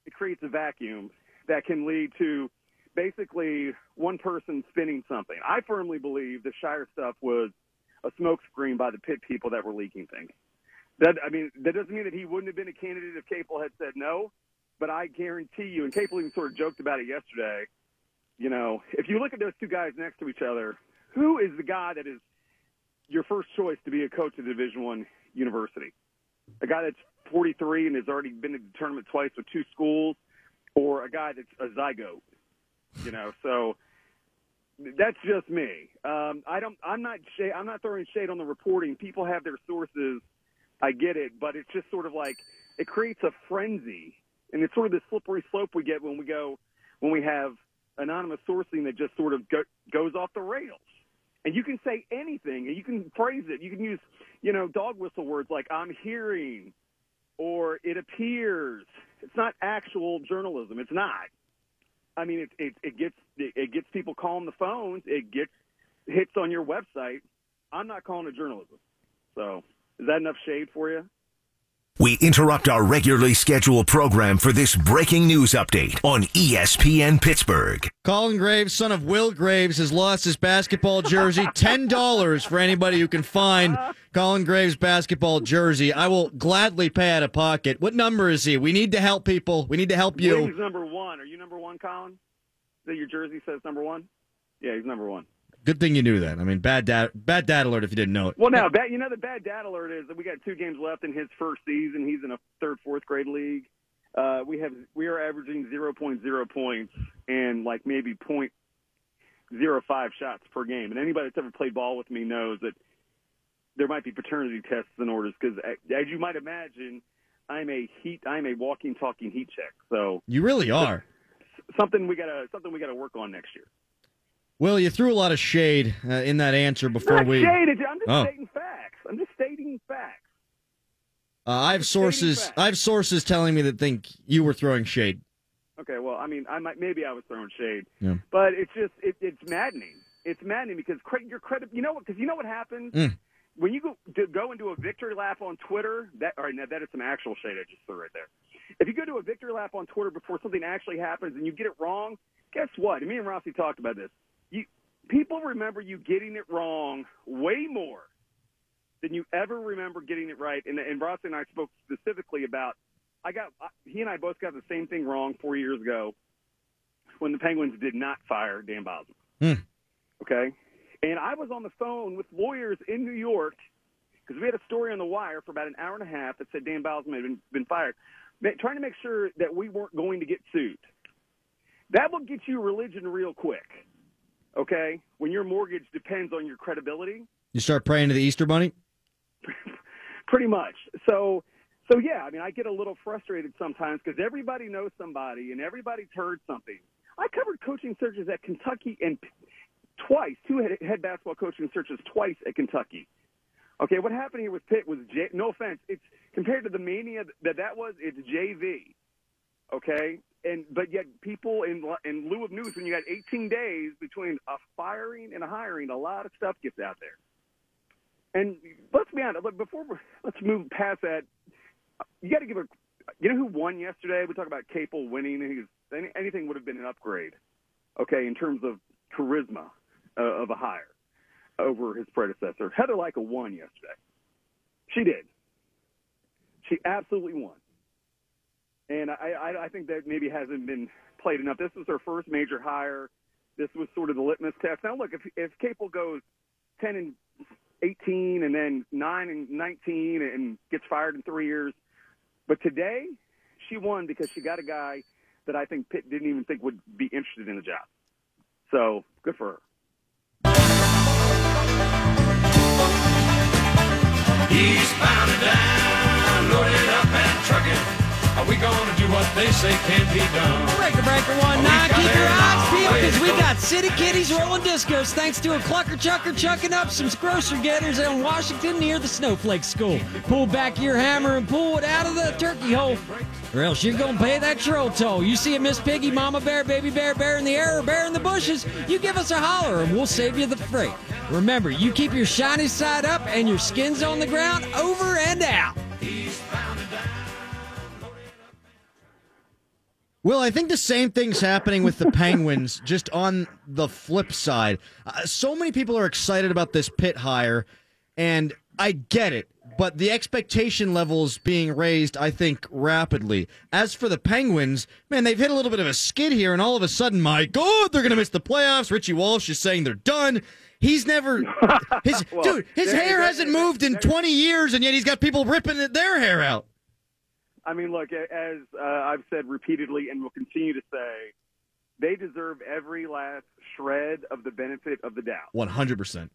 it 0.06 0.12
creates 0.12 0.42
a 0.42 0.48
vacuum 0.48 1.10
that 1.48 1.64
can 1.64 1.86
lead 1.86 2.10
to 2.18 2.50
basically 2.94 3.72
one 3.94 4.18
person 4.18 4.64
spinning 4.70 5.02
something. 5.08 5.36
I 5.46 5.60
firmly 5.66 5.98
believe 5.98 6.42
the 6.42 6.52
Shire 6.60 6.88
stuff 6.92 7.14
was 7.20 7.50
a 8.04 8.10
smokescreen 8.20 8.76
by 8.76 8.90
the 8.90 8.98
Pitt 8.98 9.20
people 9.26 9.50
that 9.50 9.64
were 9.64 9.72
leaking 9.72 10.06
things. 10.06 10.30
That 10.98 11.16
I 11.24 11.30
mean, 11.30 11.50
that 11.62 11.74
doesn't 11.74 11.90
mean 11.90 12.04
that 12.04 12.12
he 12.12 12.24
wouldn't 12.24 12.48
have 12.48 12.56
been 12.56 12.68
a 12.68 12.72
candidate 12.72 13.16
if 13.16 13.26
Capel 13.26 13.60
had 13.60 13.70
said 13.78 13.92
no, 13.94 14.32
but 14.78 14.90
I 14.90 15.06
guarantee 15.06 15.68
you, 15.68 15.84
and 15.84 15.92
Capel 15.92 16.18
even 16.18 16.32
sort 16.32 16.50
of 16.50 16.56
joked 16.56 16.80
about 16.80 17.00
it 17.00 17.06
yesterday. 17.06 17.64
You 18.38 18.50
know, 18.50 18.82
if 18.92 19.08
you 19.08 19.18
look 19.18 19.32
at 19.32 19.40
those 19.40 19.52
two 19.60 19.68
guys 19.68 19.92
next 19.96 20.18
to 20.18 20.28
each 20.28 20.42
other, 20.42 20.76
who 21.14 21.38
is 21.38 21.50
the 21.56 21.62
guy 21.62 21.92
that 21.94 22.06
is 22.06 22.20
your 23.08 23.22
first 23.24 23.48
choice 23.56 23.78
to 23.84 23.90
be 23.90 24.04
a 24.04 24.08
coach 24.08 24.34
at 24.38 24.44
a 24.44 24.48
Division 24.48 24.82
One 24.82 25.06
university? 25.34 25.92
A 26.62 26.66
guy 26.66 26.82
that's 26.82 26.96
43 27.30 27.86
and 27.86 27.96
has 27.96 28.08
already 28.08 28.30
been 28.30 28.52
to 28.52 28.58
the 28.58 28.78
tournament 28.78 29.06
twice 29.10 29.30
with 29.36 29.46
two 29.52 29.62
schools, 29.72 30.16
or 30.74 31.04
a 31.04 31.10
guy 31.10 31.32
that's 31.32 31.48
a 31.58 31.78
zygote. 31.78 32.22
You 33.04 33.12
know, 33.12 33.32
so 33.42 33.76
that's 34.98 35.16
just 35.24 35.48
me. 35.48 35.88
Um, 36.04 36.42
I 36.46 36.60
don't. 36.60 36.76
I'm 36.82 37.02
not. 37.02 37.18
I'm 37.54 37.66
not 37.66 37.82
throwing 37.82 38.06
shade 38.14 38.30
on 38.30 38.38
the 38.38 38.44
reporting. 38.44 38.96
People 38.96 39.24
have 39.24 39.44
their 39.44 39.58
sources. 39.66 40.20
I 40.82 40.92
get 40.92 41.16
it, 41.16 41.32
but 41.38 41.56
it's 41.56 41.68
just 41.72 41.90
sort 41.90 42.06
of 42.06 42.14
like 42.14 42.36
it 42.78 42.86
creates 42.86 43.22
a 43.22 43.30
frenzy, 43.48 44.14
and 44.52 44.62
it's 44.62 44.74
sort 44.74 44.86
of 44.86 44.92
the 44.92 45.00
slippery 45.10 45.44
slope 45.50 45.70
we 45.74 45.84
get 45.84 46.02
when 46.02 46.16
we 46.16 46.24
go 46.24 46.58
when 47.00 47.12
we 47.12 47.22
have 47.22 47.52
anonymous 47.98 48.40
sourcing 48.48 48.84
that 48.84 48.96
just 48.96 49.16
sort 49.16 49.34
of 49.34 49.48
go, 49.48 49.62
goes 49.92 50.14
off 50.14 50.30
the 50.34 50.40
rails. 50.40 50.80
And 51.44 51.54
you 51.54 51.64
can 51.64 51.78
say 51.84 52.04
anything, 52.12 52.68
and 52.68 52.76
you 52.76 52.84
can 52.84 53.10
phrase 53.16 53.44
it. 53.48 53.62
You 53.62 53.70
can 53.70 53.80
use, 53.80 54.00
you 54.42 54.52
know, 54.52 54.68
dog 54.68 54.98
whistle 54.98 55.24
words 55.24 55.50
like 55.50 55.66
"I'm 55.70 55.94
hearing," 56.02 56.72
or 57.38 57.78
"It 57.82 57.96
appears." 57.96 58.84
It's 59.22 59.36
not 59.36 59.54
actual 59.62 60.20
journalism. 60.20 60.78
It's 60.78 60.92
not. 60.92 61.28
I 62.16 62.24
mean, 62.24 62.40
it 62.40 62.50
it, 62.58 62.74
it 62.82 62.98
gets 62.98 63.14
it, 63.36 63.72
gets 63.72 63.86
people 63.92 64.14
calling 64.14 64.46
the 64.46 64.52
phones. 64.58 65.02
It 65.06 65.30
gets 65.30 65.50
hits 66.06 66.32
on 66.36 66.50
your 66.50 66.64
website. 66.64 67.20
I'm 67.72 67.86
not 67.86 68.04
calling 68.04 68.26
it 68.26 68.34
journalism. 68.34 68.78
So, 69.34 69.62
is 69.98 70.06
that 70.06 70.16
enough 70.16 70.36
shade 70.44 70.68
for 70.74 70.90
you? 70.90 71.08
We 71.98 72.16
interrupt 72.22 72.66
our 72.68 72.82
regularly 72.82 73.34
scheduled 73.34 73.86
program 73.86 74.38
for 74.38 74.52
this 74.52 74.74
breaking 74.74 75.26
news 75.26 75.50
update 75.52 76.02
on 76.02 76.22
ESPN 76.22 77.20
Pittsburgh. 77.20 77.86
Colin 78.04 78.38
Graves, 78.38 78.72
son 78.72 78.90
of 78.90 79.04
Will 79.04 79.32
Graves, 79.32 79.76
has 79.76 79.92
lost 79.92 80.24
his 80.24 80.38
basketball 80.38 81.02
jersey. 81.02 81.46
Ten 81.54 81.88
dollars 81.88 82.42
for 82.42 82.58
anybody 82.58 82.98
who 82.98 83.06
can 83.08 83.22
find 83.22 83.76
Colin 84.14 84.44
Graves' 84.44 84.76
basketball 84.76 85.40
jersey. 85.40 85.92
I 85.92 86.08
will 86.08 86.30
gladly 86.30 86.88
pay 86.88 87.10
out 87.10 87.22
of 87.22 87.34
pocket. 87.34 87.82
What 87.82 87.94
number 87.94 88.30
is 88.30 88.44
he? 88.44 88.56
We 88.56 88.72
need 88.72 88.92
to 88.92 89.00
help 89.00 89.26
people. 89.26 89.66
We 89.66 89.76
need 89.76 89.90
to 89.90 89.96
help 89.96 90.22
you. 90.22 90.46
He's 90.46 90.56
number 90.56 90.86
one. 90.86 91.20
Are 91.20 91.26
you 91.26 91.36
number 91.36 91.58
one, 91.58 91.76
Colin? 91.78 92.18
That 92.86 92.96
your 92.96 93.08
jersey 93.08 93.42
says 93.44 93.60
number 93.62 93.82
one? 93.84 94.04
Yeah, 94.62 94.74
he's 94.74 94.86
number 94.86 95.06
one. 95.10 95.26
Good 95.64 95.78
thing 95.78 95.94
you 95.94 96.02
knew 96.02 96.20
that. 96.20 96.38
I 96.38 96.44
mean, 96.44 96.58
bad 96.58 96.84
dad, 96.86 97.10
bad 97.14 97.46
dad 97.46 97.66
alert 97.66 97.84
if 97.84 97.90
you 97.90 97.96
didn't 97.96 98.14
know 98.14 98.28
it. 98.30 98.38
Well, 98.38 98.50
now, 98.50 98.68
bad, 98.68 98.90
you 98.90 98.98
know, 98.98 99.08
the 99.10 99.16
bad 99.16 99.44
dad 99.44 99.66
alert 99.66 99.90
is 99.92 100.08
that 100.08 100.16
we 100.16 100.24
got 100.24 100.38
two 100.44 100.54
games 100.54 100.78
left 100.82 101.04
in 101.04 101.12
his 101.12 101.28
first 101.38 101.60
season. 101.66 102.06
He's 102.06 102.24
in 102.24 102.30
a 102.30 102.38
third, 102.60 102.78
fourth 102.82 103.04
grade 103.04 103.26
league. 103.26 103.64
Uh, 104.16 104.40
we 104.46 104.58
have 104.60 104.72
we 104.94 105.06
are 105.06 105.20
averaging 105.20 105.66
0.0 105.72 106.50
points 106.50 106.92
and 107.28 107.64
like 107.64 107.86
maybe 107.86 108.14
0.05 108.14 110.08
shots 110.18 110.42
per 110.52 110.64
game. 110.64 110.90
And 110.90 110.98
anybody 110.98 111.26
that's 111.26 111.38
ever 111.38 111.50
played 111.50 111.74
ball 111.74 111.96
with 111.96 112.10
me 112.10 112.24
knows 112.24 112.58
that 112.62 112.72
there 113.76 113.86
might 113.86 114.02
be 114.02 114.10
paternity 114.12 114.62
tests 114.68 114.90
in 114.98 115.08
orders 115.08 115.34
because, 115.40 115.58
as 115.64 116.08
you 116.08 116.18
might 116.18 116.36
imagine, 116.36 117.02
I'm 117.48 117.70
a 117.70 117.88
heat. 118.02 118.22
I'm 118.26 118.46
a 118.46 118.54
walking, 118.54 118.94
talking 118.94 119.30
heat 119.30 119.48
check. 119.54 119.72
So 119.90 120.22
You 120.26 120.42
really 120.42 120.70
are. 120.70 121.04
something 121.78 122.06
we 122.08 122.16
gotta 122.16 122.46
something 122.50 122.72
we 122.72 122.80
gotta 122.80 122.94
work 122.94 123.14
on 123.14 123.30
next 123.30 123.54
year. 123.54 123.64
Will, 124.60 124.78
you 124.78 124.90
threw 124.90 125.10
a 125.10 125.16
lot 125.16 125.32
of 125.32 125.38
shade 125.38 125.94
uh, 126.06 126.12
in 126.12 126.36
that 126.36 126.52
answer 126.54 126.90
before 126.90 127.16
Not 127.16 127.26
we. 127.26 127.40
shade, 127.42 127.68
I'm 127.70 127.98
just 127.98 128.08
Oh. 128.08 128.24
stating 128.24 128.46
facts. 128.52 128.98
I'm 129.08 129.16
just 129.18 129.30
stating 129.34 129.80
facts. 129.88 130.20
Uh, 131.46 131.52
I 131.52 131.72
have 131.72 131.86
sources. 131.86 132.52
I 132.58 132.66
have 132.66 132.76
sources 132.76 133.24
telling 133.24 133.54
me 133.54 133.62
that 133.62 133.78
think 133.78 134.06
you 134.26 134.44
were 134.44 134.52
throwing 134.52 134.84
shade. 134.84 135.22
Okay, 135.80 135.98
well, 135.98 136.16
I 136.16 136.26
mean, 136.26 136.44
I 136.48 136.58
might 136.58 136.78
maybe 136.78 137.06
I 137.06 137.12
was 137.12 137.24
throwing 137.26 137.48
shade, 137.58 137.86
Yeah. 138.00 138.16
but 138.30 138.52
it's 138.52 138.70
just 138.74 138.92
it, 139.02 139.16
it's 139.22 139.38
maddening. 139.48 139.94
It's 140.26 140.42
maddening 140.42 140.76
because 140.76 141.00
cre- 141.02 141.22
your 141.26 141.40
credit. 141.40 141.70
You 141.72 141.80
know 141.80 141.94
what? 141.94 142.04
Because 142.04 142.20
you 142.20 142.26
know 142.26 142.36
what 142.36 142.44
happens 142.44 142.92
Mm. 142.92 143.16
when 143.56 143.72
you 143.72 143.80
go 143.80 143.96
to 144.14 144.26
go 144.26 144.52
into 144.52 144.68
a 144.68 144.76
victory 144.76 145.14
lap 145.14 145.40
on 145.40 145.56
Twitter. 145.56 146.10
That 146.18 146.34
all 146.36 146.44
right, 146.44 146.54
now 146.54 146.66
that 146.66 146.82
is 146.82 146.88
some 146.92 147.00
actual 147.00 147.34
shade 147.42 147.56
I 147.58 147.64
just 147.70 147.80
threw 147.86 147.98
right 148.02 148.10
there. 148.12 148.28
If 148.78 148.86
you 148.88 148.92
go 148.92 149.06
to 149.06 149.16
a 149.16 149.22
victory 149.22 149.54
lap 149.54 149.74
on 149.74 149.86
Twitter 149.86 150.10
before 150.10 150.38
something 150.42 150.62
actually 150.62 150.98
happens 150.98 151.34
and 151.34 151.46
you 151.46 151.52
get 151.52 151.64
it 151.66 151.72
wrong, 151.78 152.18
guess 152.52 152.68
what? 152.76 153.00
And 153.00 153.08
me 153.08 153.16
and 153.16 153.26
Rossi 153.26 153.52
talked 153.52 153.78
about 153.78 153.96
this. 153.96 154.10
People 155.08 155.40
remember 155.40 155.80
you 155.80 155.98
getting 155.98 156.36
it 156.36 156.44
wrong 156.48 157.04
way 157.26 157.66
more 157.68 158.02
than 159.02 159.14
you 159.14 159.24
ever 159.32 159.60
remember 159.60 160.00
getting 160.00 160.30
it 160.30 160.38
right. 160.38 160.62
And, 160.66 160.78
and 160.78 161.00
Rossi 161.00 161.22
and 161.24 161.34
I 161.34 161.44
spoke 161.50 161.70
specifically 161.84 162.44
about. 162.44 162.74
I 163.24 163.32
got 163.32 163.48
he 163.84 164.00
and 164.00 164.08
I 164.08 164.16
both 164.16 164.38
got 164.40 164.54
the 164.54 164.62
same 164.68 164.86
thing 164.86 165.04
wrong 165.04 165.34
four 165.40 165.56
years 165.56 165.80
ago 165.80 166.14
when 167.18 167.32
the 167.32 167.38
Penguins 167.38 167.78
did 167.80 167.94
not 167.94 168.18
fire 168.28 168.62
Dan 168.62 168.84
Bylsma. 168.84 169.14
Hmm. 169.40 169.60
Okay, 170.22 170.54
and 171.02 171.18
I 171.18 171.34
was 171.34 171.50
on 171.50 171.62
the 171.62 171.70
phone 171.78 172.16
with 172.16 172.26
lawyers 172.36 172.78
in 172.88 173.04
New 173.04 173.12
York 173.12 173.56
because 174.26 174.40
we 174.40 174.46
had 174.46 174.54
a 174.54 174.64
story 174.64 174.92
on 174.92 174.98
the 174.98 175.04
wire 175.04 175.42
for 175.42 175.50
about 175.50 175.66
an 175.66 175.74
hour 175.78 175.94
and 175.94 176.02
a 176.02 176.10
half 176.10 176.38
that 176.38 176.46
said 176.52 176.64
Dan 176.64 176.82
Bylsma 176.82 177.14
had 177.14 177.22
been, 177.22 177.38
been 177.52 177.64
fired, 177.64 177.94
trying 178.58 178.76
to 178.76 178.80
make 178.80 178.94
sure 179.02 179.30
that 179.38 179.54
we 179.54 179.68
weren't 179.68 179.94
going 179.96 180.20
to 180.20 180.26
get 180.26 180.38
sued. 180.52 180.78
That 181.90 182.12
will 182.12 182.20
get 182.20 182.40
you 182.46 182.60
religion 182.60 183.08
real 183.08 183.34
quick. 183.34 183.66
Okay, 184.56 185.00
when 185.18 185.30
your 185.30 185.44
mortgage 185.44 185.84
depends 185.92 186.32
on 186.32 186.46
your 186.46 186.56
credibility. 186.56 187.22
You 187.52 187.60
start 187.60 187.84
praying 187.84 188.08
to 188.08 188.14
the 188.14 188.22
Easter 188.22 188.46
Bunny. 188.46 188.72
Pretty 190.26 190.46
much. 190.46 190.74
So, 191.08 191.44
so 191.90 191.98
yeah. 191.98 192.24
I 192.24 192.30
mean, 192.30 192.42
I 192.42 192.50
get 192.50 192.66
a 192.66 192.72
little 192.72 192.96
frustrated 193.02 193.52
sometimes 193.58 194.00
because 194.04 194.20
everybody 194.24 194.68
knows 194.68 194.90
somebody 194.98 195.52
and 195.52 195.60
everybody's 195.60 196.10
heard 196.14 196.40
something. 196.46 196.78
I 197.18 197.26
covered 197.28 197.60
coaching 197.64 197.96
searches 198.00 198.28
at 198.32 198.42
Kentucky 198.42 198.96
and 199.00 199.18
twice, 200.06 200.36
two 200.48 200.58
head, 200.58 200.78
head 200.80 201.02
basketball 201.02 201.34
coaching 201.34 201.68
searches 201.72 201.98
twice 202.12 202.36
at 202.46 202.54
Kentucky. 202.54 203.06
Okay, 203.82 203.98
what 203.98 204.12
happened 204.12 204.42
here 204.42 204.50
with 204.50 204.66
Pitt 204.66 204.86
was 204.86 204.98
J, 205.12 205.28
no 205.32 205.50
offense. 205.50 205.78
It's 205.88 206.02
compared 206.34 206.64
to 206.64 206.70
the 206.70 206.78
mania 206.78 207.22
that 207.42 207.56
that 207.56 207.76
was. 207.76 207.94
It's 207.98 208.18
JV. 208.28 208.94
Okay, 209.74 210.18
and 210.44 210.64
but 210.70 210.92
yet 210.92 211.04
people 211.20 211.64
in 211.64 211.82
in 212.04 212.28
lieu 212.28 212.44
of 212.44 212.50
news, 212.50 212.74
when 212.76 212.86
you 212.86 212.92
got 212.92 213.02
18 213.08 213.48
days 213.48 213.92
between 214.00 214.38
a 214.48 214.56
firing 214.76 215.32
and 215.34 215.44
a 215.44 215.46
hiring, 215.46 215.90
a 215.90 215.96
lot 215.96 216.26
of 216.26 216.32
stuff 216.36 216.56
gets 216.62 216.78
out 216.78 216.96
there. 217.00 218.40
And 218.40 218.56
let's 218.92 219.10
be 219.14 219.22
honest. 219.22 219.44
Before 219.56 219.84
let's 220.24 220.36
move 220.40 220.70
past 220.70 221.02
that, 221.02 221.22
you 222.22 222.30
got 222.30 222.40
to 222.40 222.46
give 222.46 222.56
a. 222.56 222.64
You 223.18 223.30
know 223.30 223.36
who 223.36 223.46
won 223.46 223.78
yesterday? 223.78 224.24
We 224.28 224.34
talk 224.34 224.46
about 224.46 224.64
Capel 224.72 225.08
winning. 225.08 225.66
any, 225.92 226.08
anything 226.16 226.46
would 226.46 226.56
have 226.56 226.64
been 226.64 226.76
an 226.76 226.86
upgrade. 226.86 227.32
Okay, 228.00 228.26
in 228.26 228.34
terms 228.34 228.60
of 228.62 228.78
charisma 229.18 229.66
uh, 230.18 230.22
of 230.22 230.50
a 230.50 230.54
hire 230.54 230.86
over 231.58 231.94
his 231.94 232.06
predecessor. 232.14 232.72
Heather 232.74 232.96
Lyke 232.96 233.16
won 233.16 233.52
yesterday. 233.52 233.94
She 234.88 235.04
did. 235.04 235.26
She 236.68 236.78
absolutely 236.84 237.34
won. 237.34 237.54
And 238.90 239.10
I, 239.10 239.32
I, 239.40 239.64
I 239.64 239.68
think 239.68 239.86
that 239.86 240.02
maybe 240.06 240.28
hasn't 240.28 240.66
been 240.66 240.88
played 241.22 241.40
enough. 241.40 241.56
This 241.56 241.70
was 241.76 241.86
her 241.88 241.98
first 242.00 242.28
major 242.28 242.60
hire. 242.60 243.08
This 243.56 243.68
was 243.74 243.88
sort 243.94 244.10
of 244.10 244.16
the 244.16 244.22
litmus 244.22 244.52
test. 244.60 244.82
Now, 244.84 244.96
look, 244.96 245.12
if 245.12 245.20
if 245.36 245.52
Capel 245.60 245.88
goes 245.88 246.20
ten 246.80 246.96
and 246.96 247.14
18 247.82 248.42
and 248.42 248.54
then 248.54 248.84
9 248.92 249.28
and 249.28 249.50
19 249.50 250.22
and 250.22 250.58
gets 250.70 250.84
fired 250.88 251.14
in 251.14 251.22
three 251.22 251.46
years. 251.46 251.72
But 252.46 252.60
today, 252.62 253.06
she 253.68 253.76
won 253.76 254.06
because 254.06 254.28
she 254.34 254.40
got 254.40 254.58
a 254.58 254.62
guy 254.62 255.02
that 255.46 255.56
I 255.56 255.64
think 255.64 255.88
Pitt 255.88 256.10
didn't 256.10 256.28
even 256.28 256.44
think 256.44 256.62
would 256.62 256.78
be 256.96 257.06
interested 257.06 257.48
in 257.48 257.56
the 257.56 257.62
job. 257.62 257.80
So 258.70 259.04
good 259.22 259.36
for 259.36 259.52
her. 259.52 259.60
And 264.52 265.40
down, 265.40 266.50
loaded 266.50 266.88
up 266.90 267.06
and 267.06 267.44
trucking. 267.44 267.99
Are 268.40 268.46
we 268.46 268.56
gonna 268.56 268.96
do 268.96 269.06
what 269.08 269.30
they 269.34 269.52
say 269.52 269.70
can 269.84 270.14
be 270.14 270.20
done? 270.34 270.76
Breaker 270.78 271.02
breaker 271.02 271.38
one 271.42 271.62
nine. 271.62 271.90
Keep 271.90 272.14
your 272.14 272.26
eyes 272.26 272.70
peeled 272.70 272.94
because 272.94 273.20
we 273.20 273.28
got 273.38 273.58
City 273.58 273.90
Kitties 273.90 274.32
rolling 274.32 274.62
discos 274.62 275.12
thanks 275.12 275.38
to 275.40 275.56
a 275.56 275.58
clucker 275.58 276.00
chucker 276.00 276.32
chucking 276.32 276.72
up 276.72 276.90
some 276.90 277.10
grocery 277.20 277.60
getters 277.60 277.98
in 277.98 278.22
Washington 278.22 278.80
near 278.80 278.98
the 278.98 279.06
Snowflake 279.06 279.62
School. 279.62 280.00
Pull 280.22 280.46
back 280.46 280.80
your 280.80 280.96
hammer 280.96 281.36
and 281.36 281.46
pull 281.46 281.76
it 281.76 281.84
out 281.84 282.06
of 282.06 282.14
the 282.14 282.34
turkey 282.38 282.72
hole. 282.72 282.96
Or 283.54 283.60
else 283.60 283.84
you're 283.84 283.98
gonna 283.98 284.16
pay 284.16 284.38
that 284.38 284.58
troll 284.58 284.88
toll. 284.88 285.22
You 285.22 285.36
see 285.36 285.56
a 285.56 285.60
Miss 285.60 285.78
Piggy, 285.78 286.10
Mama 286.10 286.40
Bear, 286.40 286.64
Baby 286.64 286.88
Bear, 286.88 287.14
Bear 287.14 287.36
in 287.36 287.44
the 287.44 287.54
air, 287.54 287.78
or 287.78 287.82
Bear 287.82 288.06
in 288.06 288.14
the 288.14 288.20
bushes, 288.20 288.64
you 288.88 288.98
give 288.98 289.18
us 289.18 289.30
a 289.30 289.38
holler 289.38 289.82
and 289.82 289.92
we'll 289.92 290.06
save 290.06 290.38
you 290.38 290.46
the 290.46 290.56
freight. 290.56 290.94
Remember, 291.30 291.68
you 291.68 291.92
keep 291.92 292.14
your 292.14 292.24
shiny 292.24 292.68
side 292.68 293.04
up 293.04 293.20
and 293.26 293.46
your 293.46 293.58
skin's 293.58 294.02
on 294.02 294.18
the 294.18 294.26
ground 294.26 294.64
over 294.76 295.18
and 295.18 295.42
out. 295.42 295.76
Well, 300.22 300.40
I 300.40 300.50
think 300.50 300.68
the 300.68 300.76
same 300.76 301.10
thing's 301.10 301.40
happening 301.40 301.82
with 301.82 301.98
the 301.98 302.10
Penguins, 302.10 302.80
just 302.84 303.08
on 303.10 303.46
the 303.66 303.88
flip 303.88 304.32
side. 304.32 304.78
Uh, 305.06 305.22
so 305.24 305.56
many 305.56 305.72
people 305.72 305.96
are 305.98 306.04
excited 306.06 306.50
about 306.50 306.72
this 306.72 306.90
Pitt 306.98 307.16
hire, 307.18 307.64
and 308.16 308.52
I 308.78 308.92
get 308.92 309.32
it, 309.32 309.48
but 309.78 309.96
the 309.96 310.10
expectation 310.10 310.92
levels 310.92 311.38
being 311.38 311.74
raised, 311.74 312.18
I 312.18 312.30
think, 312.30 312.66
rapidly. 312.70 313.48
As 313.72 313.94
for 313.94 314.10
the 314.10 314.18
Penguins, 314.18 314.86
man, 315.08 315.24
they've 315.24 315.38
hit 315.38 315.50
a 315.50 315.54
little 315.54 315.70
bit 315.70 315.80
of 315.80 315.86
a 315.86 315.94
skid 315.94 316.32
here, 316.32 316.52
and 316.52 316.60
all 316.60 316.76
of 316.76 316.82
a 316.82 316.88
sudden, 316.88 317.22
my 317.22 317.46
God, 317.46 317.90
they're 317.92 318.02
going 318.02 318.10
to 318.10 318.16
miss 318.16 318.28
the 318.28 318.40
playoffs. 318.42 318.90
Richie 318.90 319.14
Walsh 319.14 319.48
is 319.48 319.58
saying 319.58 319.84
they're 319.84 319.94
done. 319.94 320.42
He's 320.80 321.06
never, 321.06 321.42
his 322.04 322.24
Well, 322.30 322.42
dude, 322.42 322.66
his 322.74 322.88
there- 322.92 322.96
hair 323.00 323.08
there- 323.18 323.22
hasn't 323.22 323.50
moved 323.50 323.82
in 323.82 323.96
20 323.96 324.30
years, 324.30 324.74
and 324.74 324.84
yet 324.84 324.92
he's 324.92 325.04
got 325.04 325.20
people 325.20 325.46
ripping 325.46 325.78
their 325.92 326.20
hair 326.20 326.42
out. 326.42 326.66
I 327.64 327.74
mean, 327.74 327.92
look, 327.92 328.12
as 328.12 328.58
uh, 328.78 328.82
I've 328.82 329.22
said 329.30 329.46
repeatedly 329.46 330.08
and 330.10 330.22
will 330.22 330.30
continue 330.30 330.72
to 330.72 330.82
say, 330.92 331.32
they 332.00 332.16
deserve 332.16 332.58
every 332.62 333.06
last 333.06 333.44
shred 333.76 334.20
of 334.30 334.44
the 334.44 334.50
benefit 334.50 335.00
of 335.04 335.14
the 335.14 335.22
doubt. 335.22 335.50
100%. 335.54 336.30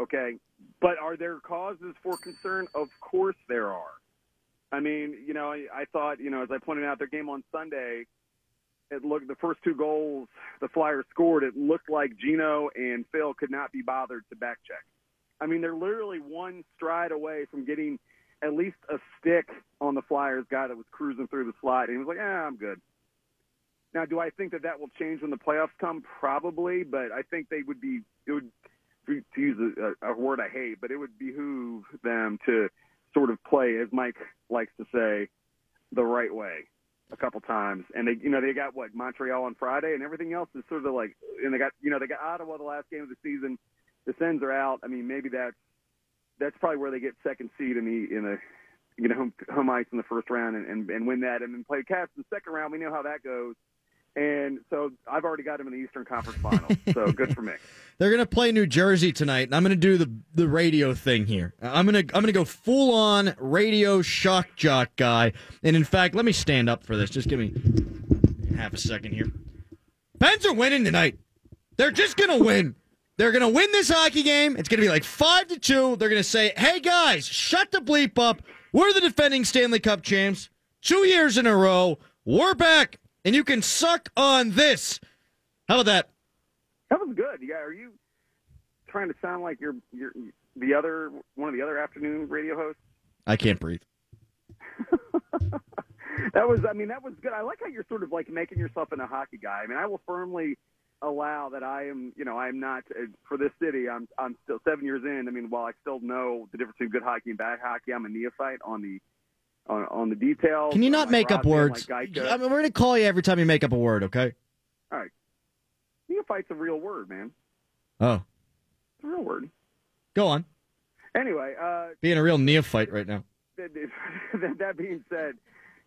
Okay. 0.00 0.36
But 0.80 0.98
are 0.98 1.16
there 1.16 1.38
causes 1.40 1.94
for 2.02 2.16
concern? 2.16 2.68
Of 2.74 2.88
course 3.00 3.36
there 3.48 3.72
are. 3.72 4.00
I 4.72 4.80
mean, 4.80 5.16
you 5.26 5.34
know, 5.34 5.50
I, 5.50 5.66
I 5.74 5.84
thought, 5.92 6.20
you 6.20 6.30
know, 6.30 6.42
as 6.42 6.50
I 6.52 6.58
pointed 6.58 6.84
out, 6.84 6.98
their 6.98 7.08
game 7.08 7.28
on 7.28 7.42
Sunday, 7.50 8.04
it 8.90 9.04
looked 9.04 9.26
the 9.28 9.34
first 9.36 9.60
two 9.64 9.74
goals 9.74 10.28
the 10.60 10.68
Flyers 10.68 11.04
scored. 11.10 11.42
It 11.42 11.56
looked 11.56 11.90
like 11.90 12.12
Geno 12.16 12.70
and 12.74 13.04
Phil 13.10 13.34
could 13.34 13.50
not 13.50 13.72
be 13.72 13.82
bothered 13.82 14.24
to 14.30 14.36
back 14.36 14.58
check. 14.66 14.84
I 15.40 15.46
mean, 15.46 15.60
they're 15.60 15.74
literally 15.74 16.18
one 16.18 16.64
stride 16.76 17.12
away 17.12 17.46
from 17.50 17.64
getting 17.64 17.98
at 18.42 18.54
least 18.54 18.76
a 18.88 18.96
stick 19.18 19.48
on 19.80 19.94
the 19.94 20.02
Flyers 20.02 20.44
guy 20.50 20.66
that 20.66 20.76
was 20.76 20.86
cruising 20.90 21.28
through 21.28 21.44
the 21.44 21.52
slide, 21.60 21.88
and 21.88 21.92
he 21.92 21.98
was 21.98 22.08
like, 22.08 22.18
"Ah, 22.20 22.46
I'm 22.46 22.56
good." 22.56 22.80
Now, 23.92 24.04
do 24.04 24.20
I 24.20 24.30
think 24.30 24.52
that 24.52 24.62
that 24.62 24.78
will 24.78 24.90
change 24.98 25.20
when 25.20 25.30
the 25.30 25.36
playoffs 25.36 25.76
come? 25.80 26.02
Probably, 26.20 26.84
but 26.84 27.10
I 27.12 27.22
think 27.22 27.48
they 27.48 27.62
would 27.62 27.80
be. 27.80 28.00
It 28.26 28.32
would 28.32 28.50
to 29.06 29.40
use 29.40 29.74
a, 29.76 30.06
a 30.06 30.16
word 30.16 30.40
I 30.40 30.48
hate, 30.48 30.80
but 30.80 30.90
it 30.90 30.96
would 30.96 31.18
behoove 31.18 31.84
them 32.04 32.38
to 32.46 32.68
sort 33.12 33.30
of 33.30 33.42
play, 33.44 33.78
as 33.78 33.88
Mike 33.92 34.16
likes 34.48 34.72
to 34.78 34.84
say, 34.94 35.28
the 35.92 36.04
right 36.04 36.32
way 36.32 36.68
a 37.12 37.16
couple 37.16 37.40
times. 37.40 37.84
And 37.94 38.06
they, 38.06 38.12
you 38.22 38.30
know, 38.30 38.40
they 38.40 38.52
got 38.52 38.76
what 38.76 38.94
Montreal 38.94 39.44
on 39.44 39.54
Friday, 39.56 39.94
and 39.94 40.02
everything 40.02 40.32
else 40.32 40.48
is 40.54 40.62
sort 40.68 40.84
of 40.84 40.94
like, 40.94 41.16
and 41.44 41.52
they 41.52 41.58
got, 41.58 41.72
you 41.80 41.90
know, 41.90 41.98
they 41.98 42.06
got 42.06 42.20
Ottawa 42.20 42.56
the 42.56 42.62
last 42.62 42.88
game 42.90 43.02
of 43.02 43.08
the 43.08 43.16
season. 43.22 43.58
The 44.06 44.14
Sens 44.18 44.42
are 44.42 44.52
out. 44.52 44.80
I 44.84 44.86
mean, 44.86 45.08
maybe 45.08 45.28
that's 45.28 45.56
that's 46.40 46.56
probably 46.58 46.78
where 46.78 46.90
they 46.90 47.00
get 47.00 47.14
second 47.22 47.50
seed 47.58 47.76
in 47.76 47.84
the 47.84 48.16
in 48.16 48.24
the 48.24 48.38
you 48.96 49.08
know 49.08 49.14
home, 49.14 49.32
home 49.52 49.70
ice 49.70 49.86
in 49.92 49.98
the 49.98 50.04
first 50.04 50.28
round 50.30 50.56
and, 50.56 50.66
and 50.66 50.90
and 50.90 51.06
win 51.06 51.20
that, 51.20 51.42
and 51.42 51.54
then 51.54 51.64
play 51.64 51.82
Caps 51.82 52.10
in 52.16 52.24
the 52.28 52.36
second 52.36 52.52
round. 52.52 52.72
We 52.72 52.78
know 52.78 52.92
how 52.92 53.02
that 53.02 53.22
goes. 53.22 53.54
And 54.16 54.58
so 54.70 54.90
I've 55.08 55.24
already 55.24 55.44
got 55.44 55.58
them 55.58 55.68
in 55.68 55.72
the 55.72 55.78
Eastern 55.78 56.04
Conference 56.04 56.40
Finals. 56.40 56.76
so 56.92 57.12
good 57.12 57.32
for 57.32 57.42
me. 57.42 57.52
They're 57.98 58.10
gonna 58.10 58.26
play 58.26 58.50
New 58.50 58.66
Jersey 58.66 59.12
tonight, 59.12 59.42
and 59.42 59.54
I'm 59.54 59.62
gonna 59.62 59.76
do 59.76 59.96
the 59.96 60.10
the 60.34 60.48
radio 60.48 60.94
thing 60.94 61.26
here. 61.26 61.54
I'm 61.62 61.86
gonna 61.86 61.98
I'm 61.98 62.22
gonna 62.22 62.32
go 62.32 62.44
full 62.44 62.92
on 62.92 63.34
radio 63.38 64.02
shock 64.02 64.48
jock 64.56 64.96
guy. 64.96 65.32
And 65.62 65.76
in 65.76 65.84
fact, 65.84 66.16
let 66.16 66.24
me 66.24 66.32
stand 66.32 66.68
up 66.68 66.82
for 66.84 66.96
this. 66.96 67.08
Just 67.08 67.28
give 67.28 67.38
me 67.38 67.54
half 68.56 68.72
a 68.72 68.78
second 68.78 69.12
here. 69.12 69.30
Pens 70.18 70.44
are 70.44 70.54
winning 70.54 70.84
tonight. 70.84 71.18
They're 71.76 71.92
just 71.92 72.16
gonna 72.16 72.38
win. 72.38 72.74
They're 73.20 73.32
gonna 73.32 73.50
win 73.50 73.70
this 73.70 73.90
hockey 73.90 74.22
game. 74.22 74.56
It's 74.56 74.66
gonna 74.66 74.80
be 74.80 74.88
like 74.88 75.04
five 75.04 75.46
to 75.48 75.58
two. 75.58 75.94
They're 75.96 76.08
gonna 76.08 76.22
say, 76.22 76.54
"Hey 76.56 76.80
guys, 76.80 77.26
shut 77.26 77.70
the 77.70 77.80
bleep 77.80 78.18
up. 78.18 78.40
We're 78.72 78.94
the 78.94 79.02
defending 79.02 79.44
Stanley 79.44 79.78
Cup 79.78 80.00
champs. 80.00 80.48
Two 80.80 81.06
years 81.06 81.36
in 81.36 81.46
a 81.46 81.54
row. 81.54 81.98
We're 82.24 82.54
back, 82.54 82.98
and 83.26 83.34
you 83.34 83.44
can 83.44 83.60
suck 83.60 84.08
on 84.16 84.52
this. 84.52 85.00
How 85.68 85.74
about 85.74 85.84
that? 85.84 86.10
That 86.88 86.98
was 86.98 87.14
good. 87.14 87.40
Yeah, 87.42 87.56
are 87.56 87.74
you 87.74 87.92
trying 88.88 89.08
to 89.08 89.14
sound 89.20 89.42
like 89.42 89.60
you're 89.60 89.76
you're 89.92 90.12
the 90.56 90.72
other 90.72 91.12
one 91.34 91.50
of 91.50 91.54
the 91.54 91.60
other 91.60 91.76
afternoon 91.76 92.26
radio 92.26 92.56
hosts? 92.56 92.80
I 93.26 93.36
can't 93.36 93.60
breathe. 93.60 93.82
That 96.34 96.48
was, 96.48 96.60
I 96.68 96.74
mean, 96.74 96.88
that 96.88 97.02
was 97.02 97.14
good. 97.22 97.32
I 97.32 97.40
like 97.40 97.60
how 97.62 97.68
you're 97.68 97.86
sort 97.88 98.02
of 98.02 98.12
like 98.12 98.28
making 98.28 98.58
yourself 98.58 98.92
into 98.92 99.04
a 99.04 99.06
hockey 99.06 99.38
guy. 99.38 99.62
I 99.64 99.66
mean, 99.66 99.78
I 99.78 99.86
will 99.86 100.00
firmly 100.06 100.58
allow 101.02 101.48
that 101.50 101.62
I 101.62 101.88
am, 101.88 102.12
you 102.16 102.24
know, 102.24 102.36
I 102.36 102.48
am 102.48 102.60
not 102.60 102.84
uh, 102.90 103.04
for 103.28 103.36
this 103.38 103.50
city. 103.62 103.88
I'm, 103.88 104.06
I'm 104.18 104.36
still 104.44 104.58
seven 104.68 104.84
years 104.84 105.02
in. 105.04 105.26
I 105.28 105.30
mean, 105.30 105.48
while 105.50 105.64
I 105.64 105.72
still 105.80 106.00
know 106.00 106.48
the 106.52 106.58
difference 106.58 106.76
between 106.78 106.90
good 106.90 107.02
hockey 107.02 107.30
and 107.30 107.38
bad 107.38 107.58
hockey, 107.62 107.92
I'm 107.92 108.04
a 108.04 108.08
neophyte 108.08 108.58
on 108.64 108.82
the, 108.82 108.98
on, 109.72 109.84
on 109.90 110.08
the 110.10 110.16
details. 110.16 110.72
Can 110.74 110.82
you 110.82 110.90
not 110.90 111.08
like 111.08 111.12
make 111.12 111.30
up 111.30 111.44
words? 111.44 111.88
Like 111.88 112.16
I 112.18 112.36
mean, 112.36 112.42
we're 112.50 112.58
going 112.60 112.64
to 112.64 112.70
call 112.72 112.98
you 112.98 113.04
every 113.04 113.22
time 113.22 113.38
you 113.38 113.46
make 113.46 113.64
up 113.64 113.72
a 113.72 113.78
word, 113.78 114.04
okay? 114.04 114.34
All 114.92 114.98
right, 114.98 115.10
neophyte's 116.08 116.50
a 116.50 116.54
real 116.54 116.76
word, 116.78 117.08
man. 117.08 117.30
Oh, 118.00 118.22
It's 118.96 119.04
a 119.04 119.06
real 119.06 119.22
word. 119.22 119.48
go 120.14 120.26
on. 120.26 120.44
Anyway, 121.16 121.54
uh, 121.60 121.88
Being 122.00 122.18
a 122.18 122.22
real 122.22 122.38
neophyte 122.38 122.92
right 122.92 123.06
now. 123.06 123.24
that, 123.56 124.74
being 124.76 125.04
said, 125.10 125.34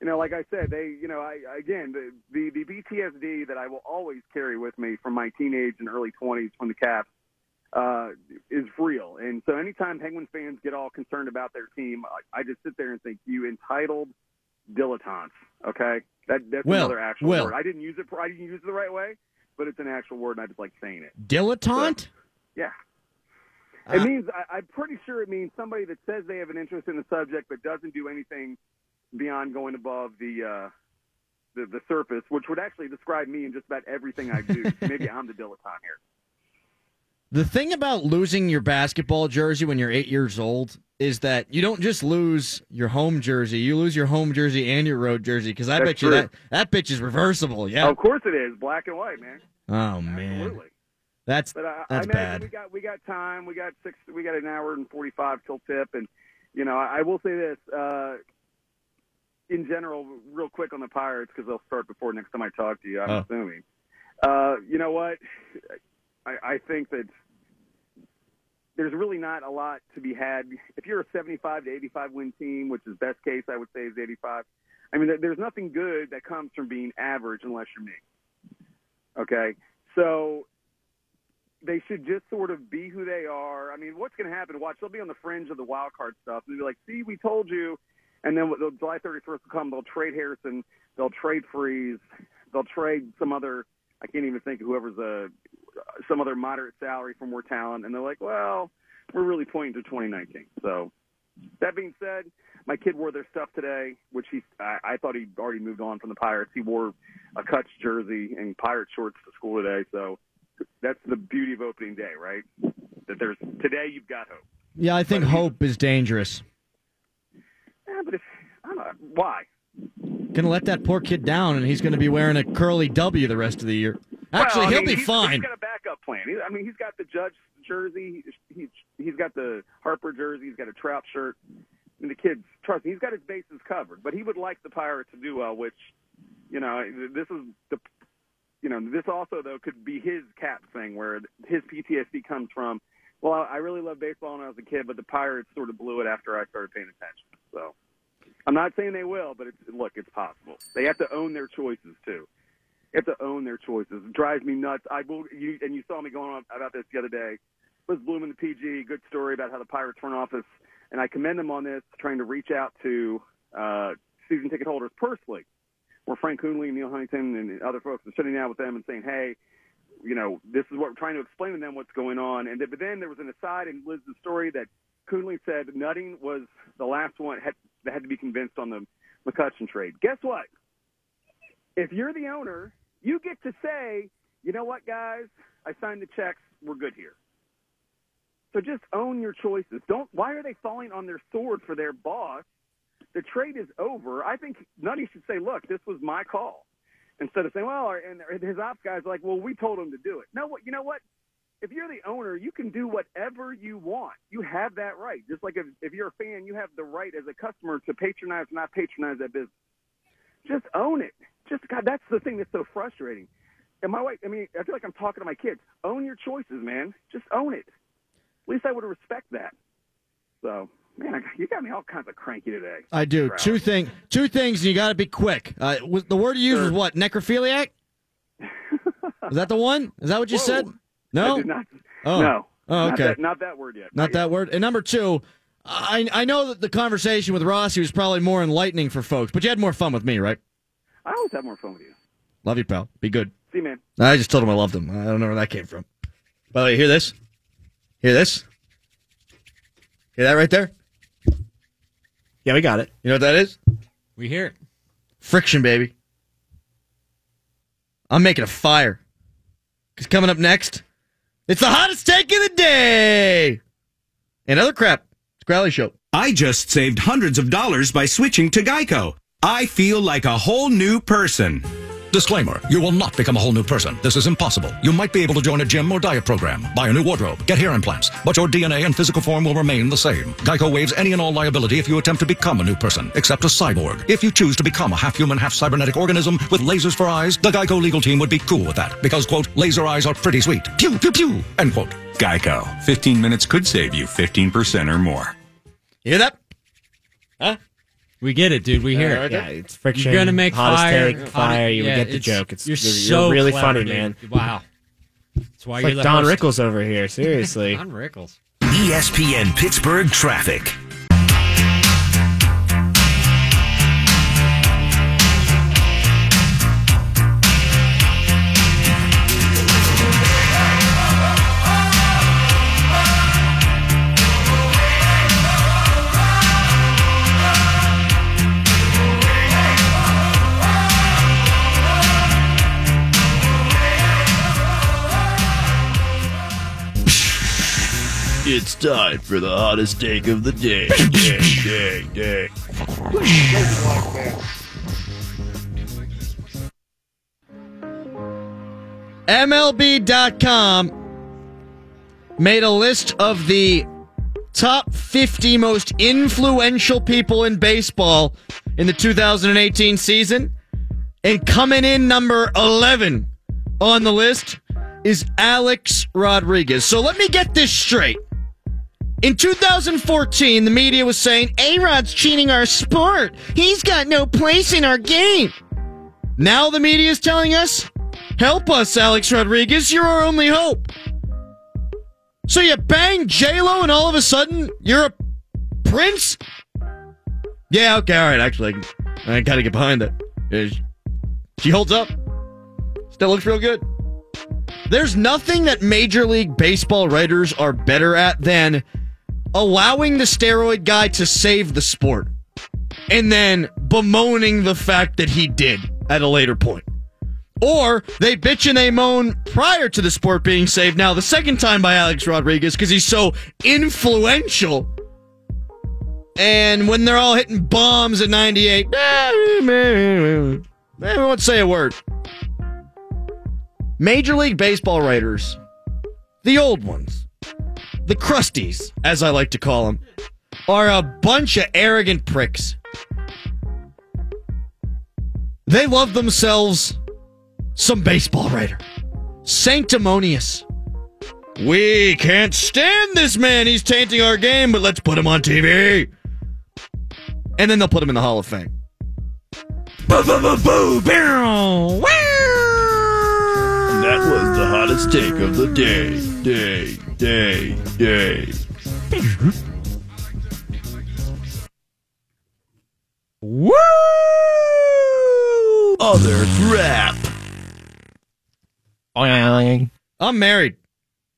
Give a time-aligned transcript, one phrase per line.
[0.03, 3.57] you know, like I said, they, you know, I again the, the the PTSD that
[3.57, 7.07] I will always carry with me from my teenage and early 20s from the Caps
[7.71, 8.09] uh,
[8.51, 9.15] is real.
[9.21, 12.75] And so, anytime Penguin fans get all concerned about their team, I, I just sit
[12.75, 14.09] there and think, you entitled
[14.73, 15.29] dilettantes.
[15.65, 17.45] Okay, that that's Will, another actual Will.
[17.45, 17.53] word.
[17.53, 18.05] I didn't use it.
[18.13, 19.13] I didn't use it the right way,
[19.57, 21.13] but it's an actual word, and I just like saying it.
[21.29, 22.07] Dilettante?
[22.57, 22.71] Yeah.
[23.89, 26.57] It Uh, means I, I'm pretty sure it means somebody that says they have an
[26.57, 28.57] interest in the subject but doesn't do anything
[29.15, 30.69] beyond going above the uh,
[31.55, 34.63] the, the surface, which would actually describe me in just about everything I do.
[34.81, 35.99] Maybe I'm the dilettante here.
[37.31, 41.61] The thing about losing your basketball jersey when you're eight years old is that you
[41.63, 45.49] don't just lose your home jersey, you lose your home jersey and your road jersey.
[45.49, 46.21] Because I That's bet you true.
[46.21, 47.67] that that bitch is reversible.
[47.67, 47.87] Yeah.
[47.89, 49.41] Of course it is black and white, man.
[49.69, 50.67] Oh man, Absolutely.
[51.25, 52.41] that's But I, that's I bad.
[52.43, 53.45] we got we got time.
[53.45, 53.97] We got six.
[54.13, 56.07] We got an hour and forty five till tip, and
[56.53, 57.57] you know I, I will say this.
[57.75, 58.17] Uh,
[59.49, 62.81] in general, real quick on the Pirates because they'll start before next time I talk
[62.83, 63.01] to you.
[63.01, 63.19] I'm Oh.
[63.19, 63.63] assuming.
[64.21, 65.17] Uh, you know what?
[66.25, 67.07] I, I think that
[68.75, 70.47] there's really not a lot to be had.
[70.77, 73.81] If you're a 75 to 85 win team, which is best case, I would say
[73.81, 74.45] is 85.
[74.93, 77.91] I mean, there's nothing good that comes from being average unless you're me.
[79.19, 79.55] Okay,
[79.95, 80.47] so
[81.61, 83.71] they should just sort of be who they are.
[83.71, 84.59] I mean, what's going to happen?
[84.59, 86.43] Watch, they'll be on the fringe of the wild card stuff.
[86.47, 87.77] They'll be like, "See, we told you."
[88.23, 89.69] And then the July 31st will come.
[89.71, 90.63] They'll trade Harrison.
[90.97, 91.99] They'll trade Freese.
[92.51, 93.65] They'll trade some other.
[94.01, 95.27] I can't even think of whoever's a
[96.07, 97.85] some other moderate salary for more talent.
[97.85, 98.71] And they're like, "Well,
[99.13, 100.91] we're really pointing to 2019." So
[101.59, 102.25] that being said,
[102.65, 105.99] my kid wore their stuff today, which he I, I thought he'd already moved on
[105.99, 106.51] from the Pirates.
[106.53, 106.93] He wore
[107.35, 109.87] a Cutch jersey and Pirate shorts to school today.
[109.91, 110.19] So
[110.81, 112.43] that's the beauty of opening day, right?
[113.07, 114.45] That there's today you've got hope.
[114.75, 116.41] Yeah, I think hope is dangerous.
[117.87, 118.21] Yeah, but if
[118.63, 119.43] I don't know why.
[120.33, 123.37] Gonna let that poor kid down, and he's gonna be wearing a curly W the
[123.37, 123.99] rest of the year.
[124.31, 125.31] Actually, Well, he'll mean, be he's, fine.
[125.33, 126.23] He's got a backup plan.
[126.27, 127.33] He, I mean, he's got the Judge
[127.67, 128.23] jersey.
[128.53, 130.45] He's he's got the Harper jersey.
[130.47, 131.35] He's got a Trout shirt.
[132.01, 134.03] And the kids, trust me, he's got his bases covered.
[134.03, 135.73] But he would like the Pirates to do well, which,
[136.49, 137.79] you know, this is the,
[138.61, 142.81] you know, this also though could be his cap thing where his PTSD comes from.
[143.23, 145.77] Well, I really loved baseball when I was a kid, but the Pirates sort of
[145.77, 147.25] blew it after I started paying attention.
[147.53, 147.73] So,
[148.45, 150.57] I'm not saying they will, but it's, look, it's possible.
[150.75, 152.27] They have to own their choices too.
[152.91, 154.03] They have to own their choices.
[154.05, 154.83] It drives me nuts.
[154.91, 157.37] I will, you, and you saw me going on about this the other day.
[157.87, 158.83] Was Bloom in the PG?
[158.89, 160.45] Good story about how the Pirates front office,
[160.91, 163.21] and I commend them on this, trying to reach out to
[163.57, 163.93] uh,
[164.27, 165.43] season ticket holders personally.
[166.05, 169.03] Where Frank Coonelly, Neal Huntington, and other folks are sitting down with them and saying,
[169.05, 169.37] "Hey,
[170.03, 172.59] you know, this is what we're trying to explain to them what's going on." And
[172.59, 174.65] then, but then there was an aside in Liz's story that
[175.09, 176.41] Coonelly said Nutting was
[176.77, 178.85] the last one had, that had to be convinced on the
[179.27, 179.93] McCutchen trade.
[180.01, 180.45] Guess what?
[181.75, 184.09] If you're the owner, you get to say,
[184.43, 185.25] you know what, guys,
[185.65, 186.41] I signed the checks.
[186.63, 187.13] We're good here.
[188.53, 189.81] So just own your choices.
[189.87, 190.07] Don't.
[190.13, 192.43] Why are they falling on their sword for their boss?
[193.15, 194.23] The trade is over.
[194.23, 196.65] I think Nutting should say, look, this was my call,
[197.19, 199.91] instead of saying, well, our- and his ops guys are like, well, we told him
[199.91, 200.27] to do it.
[200.33, 200.65] No, what?
[200.65, 201.01] You know what?
[201.61, 204.15] If you're the owner, you can do whatever you want.
[204.29, 205.21] You have that right.
[205.29, 207.93] Just like if, if you're a fan, you have the right as a customer to
[207.93, 209.49] patronize or not patronize that business.
[210.45, 211.13] Just own it.
[211.47, 213.27] Just God, that's the thing that's so frustrating.
[213.81, 215.59] And my wife, I mean, I feel like I'm talking to my kids.
[215.83, 216.93] Own your choices, man.
[217.11, 217.65] Just own it.
[217.67, 219.53] At least I would respect that.
[220.41, 222.79] So, man, you got me all kinds of cranky today.
[222.91, 225.53] I do two thing, two things, and you got to be quick.
[225.59, 225.77] Uh,
[226.07, 226.95] the word you used was what?
[226.95, 227.69] Necrophiliac?
[228.39, 229.91] Is that the one?
[230.01, 230.43] Is that what you Whoa.
[230.43, 230.67] said?
[231.13, 231.33] No.
[231.33, 231.65] I did not.
[232.05, 232.21] Oh.
[232.21, 232.45] No.
[232.69, 233.03] Oh, Not okay.
[233.03, 233.89] that, not that word yet.
[233.93, 234.49] Not that word.
[234.49, 235.21] And number two,
[235.65, 239.43] I I know that the conversation with Rossi was probably more enlightening for folks, but
[239.43, 240.37] you had more fun with me, right?
[241.05, 241.93] I always have more fun with you.
[242.45, 242.87] Love you, pal.
[243.01, 243.31] Be good.
[243.51, 243.79] See, you, man.
[243.99, 244.89] I just told him I loved him.
[244.89, 245.83] I don't know where that came from.
[246.53, 247.13] By the way, hear this?
[248.01, 248.45] Hear this?
[250.15, 250.71] Hear that right there?
[252.45, 252.89] Yeah, we got it.
[253.03, 253.57] You know what that is?
[254.15, 254.53] We hear it.
[255.19, 255.93] Friction, baby.
[258.09, 258.99] I'm making a fire.
[259.95, 260.83] Because coming up next,
[261.47, 263.61] it's the hottest take of the day.
[264.45, 265.05] And other crap.
[265.37, 265.93] It's Crowley Show.
[266.11, 269.15] I just saved hundreds of dollars by switching to Geico.
[269.41, 271.63] I feel like a whole new person.
[272.13, 273.97] Disclaimer You will not become a whole new person.
[274.03, 274.71] This is impossible.
[274.83, 277.43] You might be able to join a gym or diet program, buy a new wardrobe,
[277.47, 280.25] get hair implants, but your DNA and physical form will remain the same.
[280.45, 283.45] Geico waives any and all liability if you attempt to become a new person, except
[283.45, 284.07] a cyborg.
[284.07, 287.37] If you choose to become a half human, half cybernetic organism with lasers for eyes,
[287.37, 290.39] the Geico legal team would be cool with that because, quote, laser eyes are pretty
[290.39, 290.63] sweet.
[290.77, 291.89] Pew, pew, pew, end quote.
[292.19, 292.83] Geico.
[292.83, 295.35] 15 minutes could save you 15% or more.
[296.03, 296.37] Hear that?
[297.41, 297.57] Huh?
[298.23, 298.83] We get it, dude.
[298.83, 299.33] We hear Yeah, it.
[299.33, 300.11] Uh, yeah, it's friction.
[300.13, 301.13] You're gonna make hottest fire.
[301.13, 301.69] take, fire.
[301.69, 302.53] You Yeah, would get the it's- joke.
[302.53, 303.93] It's you're, you're, so really clever, funny, dude.
[303.93, 304.15] man.
[304.29, 304.61] Wow.
[305.35, 306.39] That's why It's you're like the Don host.
[306.41, 307.07] Rickles over here.
[307.07, 307.75] Seriously.
[307.77, 308.39] Don Rickles.
[308.61, 310.73] ESPN Pittsburgh traffic.
[338.55, 340.87] It's time for the hottest take of the day.
[341.09, 342.49] day, day, day.
[349.27, 350.91] MLB.com
[352.37, 353.87] made a list of the
[354.53, 358.35] top 50 most influential people in baseball
[358.77, 360.53] in the 2018 season.
[361.23, 363.25] And coming in number 11
[363.81, 364.59] on the list
[365.03, 366.85] is Alex Rodriguez.
[366.85, 368.17] So let me get this straight.
[369.23, 373.33] In 2014, the media was saying, A Rod's cheating our sport.
[373.55, 375.51] He's got no place in our game.
[376.37, 377.89] Now the media is telling us,
[378.37, 379.93] help us, Alex Rodriguez.
[379.93, 380.87] You're our only hope.
[382.47, 385.13] So you bang J-Lo and all of a sudden you're a
[385.85, 386.37] prince?
[387.71, 388.75] Yeah, okay, all right, actually,
[389.25, 390.13] I, I gotta get behind that.
[390.51, 390.81] She-
[391.59, 392.09] She holds up.
[393.11, 393.81] Still looks real good.
[394.89, 398.83] There's nothing that Major League Baseball writers are better at than
[399.53, 402.27] allowing the steroid guy to save the sport
[403.09, 405.79] and then bemoaning the fact that he did
[406.09, 406.83] at a later point.
[407.61, 411.59] Or they bitch and they moan prior to the sport being saved now the second
[411.59, 413.33] time by Alex Rodriguez because he's so
[413.63, 414.89] influential.
[416.37, 418.91] And when they're all hitting bombs at 98,
[420.99, 421.95] they won't say a word.
[423.99, 425.57] Major League Baseball writers,
[426.43, 427.27] the old ones,
[428.05, 429.99] the crusties, as I like to call them,
[430.67, 432.75] are a bunch of arrogant pricks.
[435.65, 436.99] They love themselves
[437.75, 438.77] some baseball writer.
[439.43, 440.63] Sanctimonious.
[441.59, 443.67] We can't stand this man.
[443.67, 446.11] He's tainting our game, but let's put him on TV.
[447.59, 448.79] And then they'll put him in the Hall of Fame.
[454.01, 456.19] That was the hottest take of the day.
[456.43, 458.51] Day, day, day.
[463.41, 463.71] Woo!
[465.99, 467.15] Other crap.
[470.19, 470.75] I'm married,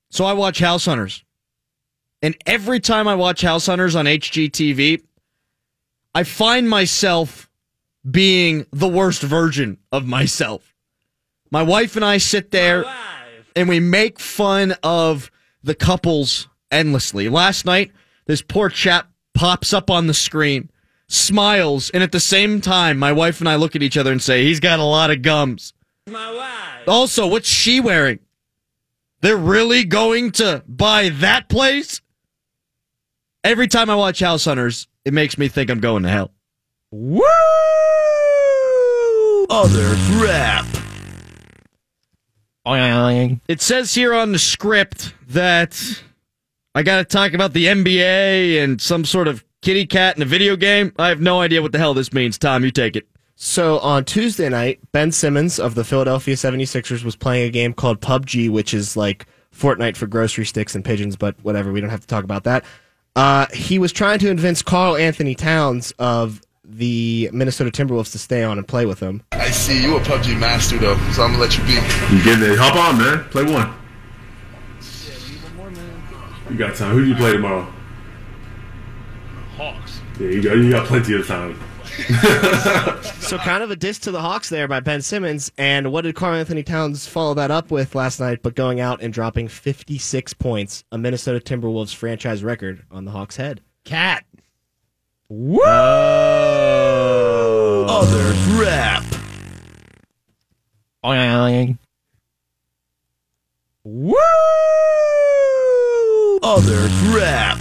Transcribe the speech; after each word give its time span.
so 0.09 0.25
I 0.25 0.33
watch 0.33 0.59
House 0.59 0.85
Hunters. 0.85 1.23
And 2.21 2.35
every 2.45 2.79
time 2.79 3.07
I 3.07 3.15
watch 3.15 3.41
House 3.41 3.65
Hunters 3.65 3.95
on 3.95 4.05
HGTV, 4.05 5.01
I 6.13 6.23
find 6.23 6.69
myself 6.69 7.49
being 8.09 8.65
the 8.71 8.87
worst 8.87 9.21
version 9.21 9.77
of 9.91 10.05
myself. 10.05 10.73
My 11.51 11.63
wife 11.63 11.95
and 11.95 12.05
I 12.05 12.17
sit 12.17 12.51
there 12.51 12.85
and 13.55 13.67
we 13.67 13.79
make 13.79 14.19
fun 14.19 14.75
of 14.83 15.29
the 15.65 15.75
couples 15.75 16.47
endlessly. 16.71 17.27
Last 17.27 17.65
night, 17.65 17.91
this 18.27 18.41
poor 18.41 18.69
chap 18.69 19.09
pops 19.33 19.73
up 19.73 19.89
on 19.89 20.07
the 20.07 20.13
screen, 20.13 20.69
smiles, 21.07 21.89
and 21.89 22.01
at 22.03 22.11
the 22.11 22.19
same 22.19 22.61
time, 22.61 22.97
my 22.97 23.11
wife 23.11 23.39
and 23.39 23.49
I 23.49 23.55
look 23.55 23.75
at 23.75 23.83
each 23.83 23.97
other 23.97 24.11
and 24.11 24.21
say, 24.21 24.43
He's 24.43 24.59
got 24.59 24.79
a 24.79 24.83
lot 24.83 25.11
of 25.11 25.21
gums. 25.21 25.73
Also, 26.87 27.27
what's 27.27 27.49
she 27.49 27.79
wearing? 27.79 28.19
They're 29.21 29.35
really 29.35 29.85
going 29.85 30.31
to 30.33 30.63
buy 30.67 31.09
that 31.09 31.49
place? 31.49 32.01
Every 33.43 33.67
time 33.67 33.89
I 33.89 33.95
watch 33.95 34.19
House 34.19 34.45
Hunters, 34.45 34.87
it 35.03 35.13
makes 35.13 35.37
me 35.37 35.47
think 35.47 35.71
I'm 35.71 35.79
going 35.79 36.03
to 36.03 36.09
hell. 36.09 36.31
Woo! 36.91 37.23
Other 39.49 39.95
crap. 40.13 40.65
It 43.47 43.61
says 43.61 43.93
here 43.93 44.13
on 44.13 44.31
the 44.31 44.39
script 44.39 45.13
that 45.27 46.03
I 46.73 46.83
got 46.83 46.97
to 46.97 47.03
talk 47.05 47.33
about 47.33 47.53
the 47.53 47.65
NBA 47.65 48.63
and 48.63 48.81
some 48.81 49.05
sort 49.05 49.27
of 49.27 49.45
kitty 49.61 49.85
cat 49.85 50.15
in 50.15 50.23
a 50.23 50.25
video 50.25 50.55
game. 50.55 50.93
I 50.97 51.09
have 51.09 51.21
no 51.21 51.41
idea 51.41 51.61
what 51.61 51.71
the 51.71 51.77
hell 51.77 51.93
this 51.93 52.13
means. 52.13 52.37
Tom, 52.37 52.63
you 52.63 52.71
take 52.71 52.95
it. 52.95 53.07
So 53.35 53.79
on 53.79 54.05
Tuesday 54.05 54.47
night, 54.49 54.79
Ben 54.91 55.11
Simmons 55.11 55.59
of 55.59 55.75
the 55.75 55.83
Philadelphia 55.83 56.35
76ers 56.35 57.03
was 57.03 57.15
playing 57.15 57.47
a 57.47 57.51
game 57.51 57.73
called 57.73 57.99
PUBG, 57.99 58.49
which 58.49 58.73
is 58.73 58.95
like 58.95 59.25
Fortnite 59.53 59.97
for 59.97 60.07
grocery 60.07 60.45
sticks 60.45 60.75
and 60.75 60.85
pigeons, 60.85 61.15
but 61.15 61.35
whatever, 61.43 61.71
we 61.71 61.81
don't 61.81 61.89
have 61.89 62.01
to 62.01 62.07
talk 62.07 62.23
about 62.23 62.45
that. 62.45 62.63
Uh, 63.15 63.45
he 63.53 63.79
was 63.79 63.91
trying 63.91 64.19
to 64.19 64.27
convince 64.27 64.61
Karl-Anthony 64.61 65.35
Towns 65.35 65.93
of 65.99 66.41
the 66.67 67.29
Minnesota 67.31 67.69
Timberwolves 67.71 68.11
to 68.11 68.19
stay 68.19 68.43
on 68.43 68.57
and 68.57 68.67
play 68.67 68.85
with 68.85 68.99
them. 68.99 69.23
I 69.31 69.49
see 69.51 69.81
you 69.81 69.97
a 69.97 69.99
PUBG 69.99 70.37
master 70.39 70.77
though, 70.77 70.97
so 71.11 71.23
I'm 71.23 71.31
gonna 71.31 71.37
let 71.39 71.57
you 71.57 71.63
be. 71.63 71.73
You 72.15 72.23
get 72.23 72.41
it. 72.41 72.57
Hop 72.59 72.75
on, 72.75 72.97
man. 72.97 73.23
Play 73.29 73.43
one. 73.43 73.53
Yeah, 73.53 75.13
one 75.45 75.55
more, 75.55 75.71
man. 75.71 76.03
You 76.49 76.57
got 76.57 76.75
time. 76.75 76.91
Who 76.93 77.03
do 77.03 77.09
you 77.09 77.15
play 77.15 77.33
tomorrow? 77.33 77.67
Hawks. 79.57 80.01
Yeah, 80.19 80.27
you 80.27 80.41
got 80.41 80.53
you 80.57 80.71
got 80.71 80.87
plenty 80.87 81.15
of 81.15 81.27
time. 81.27 81.59
So 83.25 83.39
kind 83.39 83.63
of 83.63 83.71
a 83.71 83.75
diss 83.75 83.97
to 83.99 84.11
the 84.11 84.21
Hawks 84.21 84.49
there 84.49 84.67
by 84.67 84.81
Ben 84.81 85.01
Simmons. 85.01 85.51
And 85.57 85.91
what 85.91 86.01
did 86.03 86.13
Karl-Anthony 86.13 86.61
Towns 86.61 87.07
follow 87.07 87.33
that 87.33 87.49
up 87.49 87.71
with 87.71 87.95
last 87.95 88.19
night? 88.19 88.43
But 88.43 88.53
going 88.53 88.79
out 88.79 89.01
and 89.01 89.11
dropping 89.11 89.47
56 89.47 90.33
points, 90.35 90.83
a 90.91 90.97
Minnesota 90.99 91.39
Timberwolves 91.39 91.95
franchise 91.95 92.43
record 92.43 92.83
on 92.91 93.05
the 93.05 93.09
Hawks' 93.09 93.37
head. 93.37 93.61
Cat. 93.83 94.23
Woo! 95.37 95.65
Other 97.89 98.33
crap. 98.47 99.03
Woo! 103.83 104.15
Other 106.41 106.87
crap. 107.03 107.59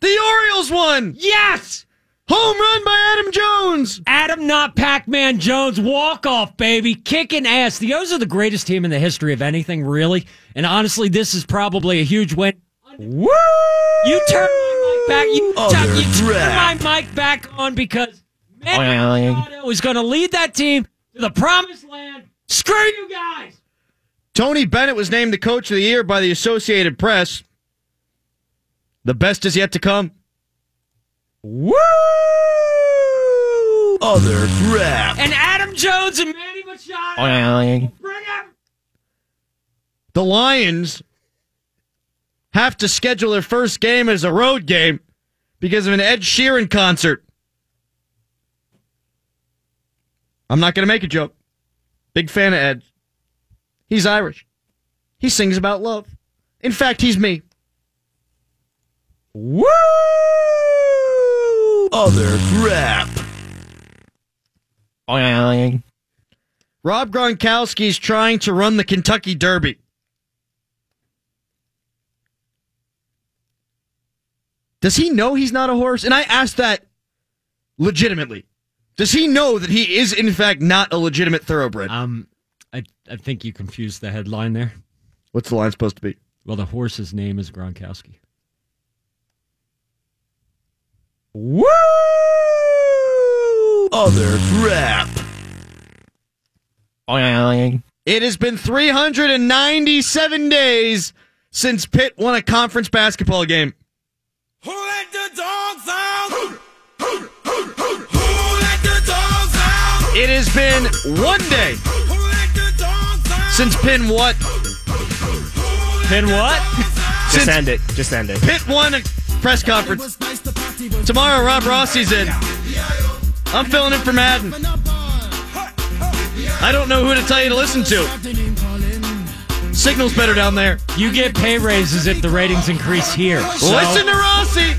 The 0.00 0.18
Orioles 0.18 0.72
won. 0.72 1.14
Yes! 1.16 1.86
Home 2.34 2.58
run 2.58 2.84
by 2.84 3.14
Adam 3.18 3.30
Jones. 3.32 4.00
Adam, 4.06 4.46
not 4.46 4.74
Pac 4.74 5.06
Man 5.06 5.38
Jones, 5.38 5.78
walk 5.78 6.24
off, 6.24 6.56
baby, 6.56 6.94
kicking 6.94 7.46
ass. 7.46 7.78
The 7.78 7.92
O's 7.92 8.10
are 8.10 8.18
the 8.18 8.24
greatest 8.24 8.66
team 8.66 8.86
in 8.86 8.90
the 8.90 8.98
history 8.98 9.34
of 9.34 9.42
anything, 9.42 9.84
really. 9.84 10.26
And 10.54 10.64
honestly, 10.64 11.10
this 11.10 11.34
is 11.34 11.44
probably 11.44 12.00
a 12.00 12.04
huge 12.04 12.32
win. 12.32 12.54
Woo! 12.98 13.28
You 14.06 14.24
turn 14.30 14.48
my 14.48 14.96
mic 15.06 15.08
back. 15.08 15.26
You, 15.26 15.54
Other 15.58 15.74
turn- 15.76 15.96
you 15.96 16.02
turn 16.14 16.28
crap. 16.28 16.80
my 16.82 17.00
mic 17.02 17.14
back 17.14 17.58
on 17.58 17.74
because 17.74 18.22
Manny 18.62 19.28
Machado 19.30 19.68
is 19.68 19.82
going 19.82 19.96
to 19.96 20.02
lead 20.02 20.32
that 20.32 20.54
team 20.54 20.86
to 21.14 21.20
the 21.20 21.30
promised 21.30 21.86
land. 21.86 22.24
Screw 22.48 22.74
you 22.76 23.10
guys. 23.10 23.60
Tony 24.34 24.64
Bennett 24.64 24.96
was 24.96 25.10
named 25.10 25.34
the 25.34 25.38
coach 25.38 25.70
of 25.70 25.74
the 25.76 25.82
year 25.82 26.02
by 26.02 26.20
the 26.22 26.30
Associated 26.30 26.98
Press. 26.98 27.42
The 29.04 29.12
best 29.14 29.44
is 29.44 29.54
yet 29.54 29.72
to 29.72 29.78
come. 29.78 30.12
Woo! 31.42 31.72
Other 34.00 34.46
crap. 34.64 35.18
And 35.18 35.32
Adam 35.34 35.74
Jones 35.74 36.18
and 36.20 36.32
Manny 36.32 36.62
Machado. 36.64 37.22
Bring 38.00 38.24
up. 38.38 38.46
The 40.12 40.24
Lions 40.24 41.02
have 42.52 42.76
to 42.78 42.88
schedule 42.88 43.32
their 43.32 43.42
first 43.42 43.80
game 43.80 44.08
as 44.08 44.24
a 44.24 44.32
road 44.32 44.66
game 44.66 45.00
because 45.58 45.86
of 45.86 45.94
an 45.94 46.00
Ed 46.00 46.20
Sheeran 46.20 46.70
concert. 46.70 47.24
I'm 50.48 50.60
not 50.60 50.74
going 50.74 50.86
to 50.86 50.92
make 50.92 51.02
a 51.02 51.08
joke. 51.08 51.34
Big 52.14 52.28
fan 52.28 52.52
of 52.52 52.58
Ed. 52.58 52.82
He's 53.86 54.06
Irish. 54.06 54.46
He 55.18 55.28
sings 55.28 55.56
about 55.56 55.82
love. 55.82 56.06
In 56.60 56.72
fact, 56.72 57.00
he's 57.00 57.16
me. 57.16 57.42
Woo! 59.32 59.64
Other 61.92 62.38
crap. 62.54 63.08
Rob 66.82 67.10
Gronkowski's 67.10 67.98
trying 67.98 68.38
to 68.40 68.52
run 68.52 68.76
the 68.76 68.84
Kentucky 68.84 69.34
Derby. 69.34 69.78
Does 74.80 74.96
he 74.96 75.10
know 75.10 75.34
he's 75.34 75.52
not 75.52 75.70
a 75.70 75.74
horse? 75.74 76.02
And 76.02 76.12
I 76.12 76.22
ask 76.22 76.56
that 76.56 76.86
legitimately. 77.78 78.46
Does 78.96 79.12
he 79.12 79.28
know 79.28 79.58
that 79.58 79.70
he 79.70 79.96
is, 79.96 80.12
in 80.12 80.32
fact, 80.32 80.60
not 80.60 80.92
a 80.92 80.98
legitimate 80.98 81.44
thoroughbred? 81.44 81.90
Um, 81.90 82.26
I, 82.72 82.82
I 83.08 83.16
think 83.16 83.44
you 83.44 83.52
confused 83.52 84.00
the 84.00 84.10
headline 84.10 84.54
there. 84.54 84.72
What's 85.30 85.50
the 85.50 85.56
line 85.56 85.70
supposed 85.70 85.96
to 85.96 86.02
be? 86.02 86.16
Well, 86.44 86.56
the 86.56 86.64
horse's 86.64 87.14
name 87.14 87.38
is 87.38 87.50
Gronkowski. 87.50 88.16
Woo! 91.34 91.62
Other 93.90 94.38
crap. 94.60 95.08
It 98.04 98.22
has 98.22 98.36
been 98.36 98.56
397 98.56 100.48
days 100.48 101.12
since 101.50 101.86
Pitt 101.86 102.16
won 102.18 102.34
a 102.34 102.42
conference 102.42 102.88
basketball 102.88 103.44
game. 103.44 103.74
Who 104.64 104.70
let 104.70 105.10
the 105.12 105.30
dogs 105.36 105.88
out? 105.88 106.28
Who, 106.30 106.48
who, 107.04 107.18
who, 107.44 107.64
who, 107.64 107.96
who 107.96 108.60
let 108.60 108.82
the 108.82 109.02
dogs 109.06 109.54
out? 109.56 110.16
It 110.16 110.28
has 110.28 110.48
been 110.54 110.84
one 111.22 111.40
day 111.48 111.74
Who 111.76 112.14
let 112.28 112.54
the 112.54 112.72
dogs 112.78 113.30
out? 113.30 113.52
since 113.52 113.76
Penn 113.76 114.08
what? 114.08 114.36
Then 116.08 116.26
what? 116.26 116.60
Just 117.32 117.48
end 117.48 117.68
it. 117.68 117.80
Just 117.94 118.12
end 118.12 118.28
it. 118.30 118.40
Pitt 118.42 118.66
won 118.68 118.94
a 118.94 119.00
press 119.40 119.62
conference. 119.62 120.16
Tomorrow, 121.06 121.44
Rob 121.44 121.64
Rossi's 121.64 122.10
in. 122.12 122.28
I'm 123.48 123.66
filling 123.66 123.92
in 123.92 124.00
for 124.00 124.12
Madden. 124.12 124.52
I 126.60 126.70
don't 126.72 126.88
know 126.88 127.04
who 127.04 127.14
to 127.14 127.22
tell 127.26 127.42
you 127.42 127.48
to 127.50 127.54
listen 127.54 127.84
to. 127.84 129.74
Signal's 129.74 130.14
better 130.14 130.34
down 130.34 130.54
there. 130.54 130.78
You 130.96 131.12
get 131.12 131.34
pay 131.34 131.58
raises 131.58 132.06
if 132.06 132.20
the 132.22 132.30
ratings 132.30 132.68
increase 132.68 133.12
here. 133.12 133.40
So- 133.58 133.72
Listen 133.74 134.06
to 134.06 134.12
Rossi. 134.12 134.74